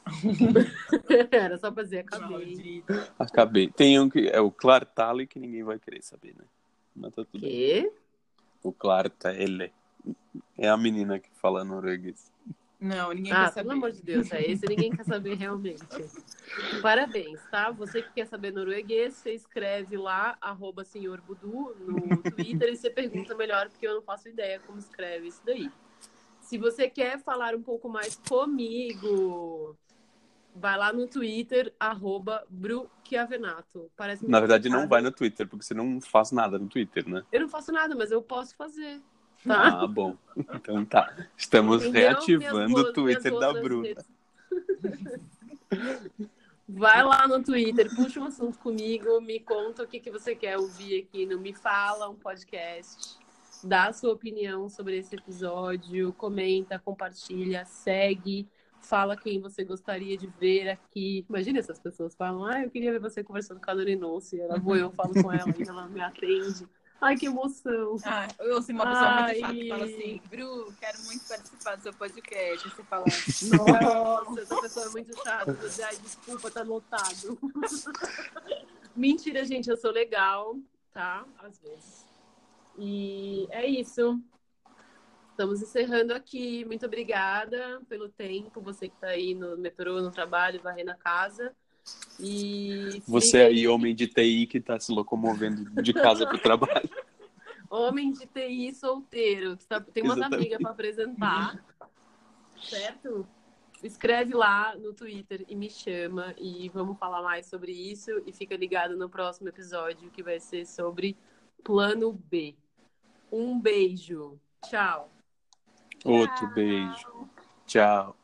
[1.31, 2.83] Era só pra dizer, acabei.
[3.17, 3.69] Acabei.
[3.69, 6.45] Tem um que é o Clartale que ninguém vai querer saber, né?
[6.95, 7.49] Mas tá tudo bem.
[7.51, 7.91] Quê?
[8.63, 9.71] O Clartale.
[10.57, 12.31] É a menina que fala norueguês.
[12.79, 13.61] Não, ninguém Ah, quer saber.
[13.67, 15.81] pelo amor de Deus, é esse ninguém quer saber realmente.
[16.81, 17.71] Parabéns, tá?
[17.71, 22.89] Você que quer saber norueguês, você escreve lá, arroba senhor Budu no Twitter e você
[22.89, 25.69] pergunta melhor, porque eu não faço ideia como escreve isso daí.
[26.39, 29.75] Se você quer falar um pouco mais comigo,
[30.55, 33.91] vai lá no Twitter, arroba Bruchiavenato.
[33.97, 34.89] Parece Na verdade, não complicado.
[34.89, 37.23] vai no Twitter, porque você não faz nada no Twitter, né?
[37.31, 39.01] Eu não faço nada, mas eu posso fazer.
[39.45, 39.81] Tá?
[39.81, 40.15] Ah, bom.
[40.37, 41.13] Então tá.
[41.37, 43.95] Estamos reativando o Twitter da Bruna.
[46.67, 50.57] Vai lá no Twitter, puxa um assunto comigo, me conta o que, que você quer
[50.57, 53.17] ouvir aqui no Me Fala, um podcast.
[53.63, 58.47] Dá a sua opinião sobre esse episódio, comenta, compartilha, segue,
[58.81, 61.25] fala quem você gostaria de ver aqui.
[61.27, 64.39] Imagina essas pessoas falam, ah, eu queria ver você conversando com a Dorinonce.
[64.39, 66.67] Ela vou, eu falo com ela e ela me atende.
[67.01, 67.95] Ai, que emoção.
[68.03, 69.23] Ah, eu ouço uma pessoa Ai.
[69.23, 72.69] muito chata que fala assim, Bru, quero muito participar do seu podcast.
[72.69, 75.57] Você fala, Nossa, essa pessoa é muito chata.
[75.85, 77.39] Ai, desculpa, tá lotado.
[78.95, 80.57] Mentira, gente, eu sou legal,
[80.93, 81.25] tá?
[81.39, 82.05] Às vezes.
[82.77, 84.21] E é isso.
[85.31, 86.65] Estamos encerrando aqui.
[86.65, 88.59] Muito obrigada pelo tempo.
[88.59, 91.55] Você que tá aí no metrô, no trabalho, varrendo a casa.
[92.19, 96.89] E Você siga aí, homem de TI, que tá se locomovendo de casa pro trabalho.
[97.69, 99.55] Homem de TI solteiro.
[99.93, 100.33] Tem umas Exatamente.
[100.33, 101.63] amigas para apresentar.
[102.59, 103.27] Certo?
[103.83, 108.11] Escreve lá no Twitter e me chama e vamos falar mais sobre isso.
[108.25, 111.15] E fica ligado no próximo episódio que vai ser sobre
[111.63, 112.55] plano B.
[113.31, 114.39] Um beijo.
[114.67, 115.09] Tchau.
[116.03, 117.29] Outro beijo.
[117.65, 118.18] Tchau.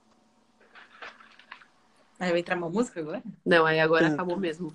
[2.20, 3.22] Aí vai entrar uma música agora?
[3.46, 4.74] Não, aí agora acabou mesmo.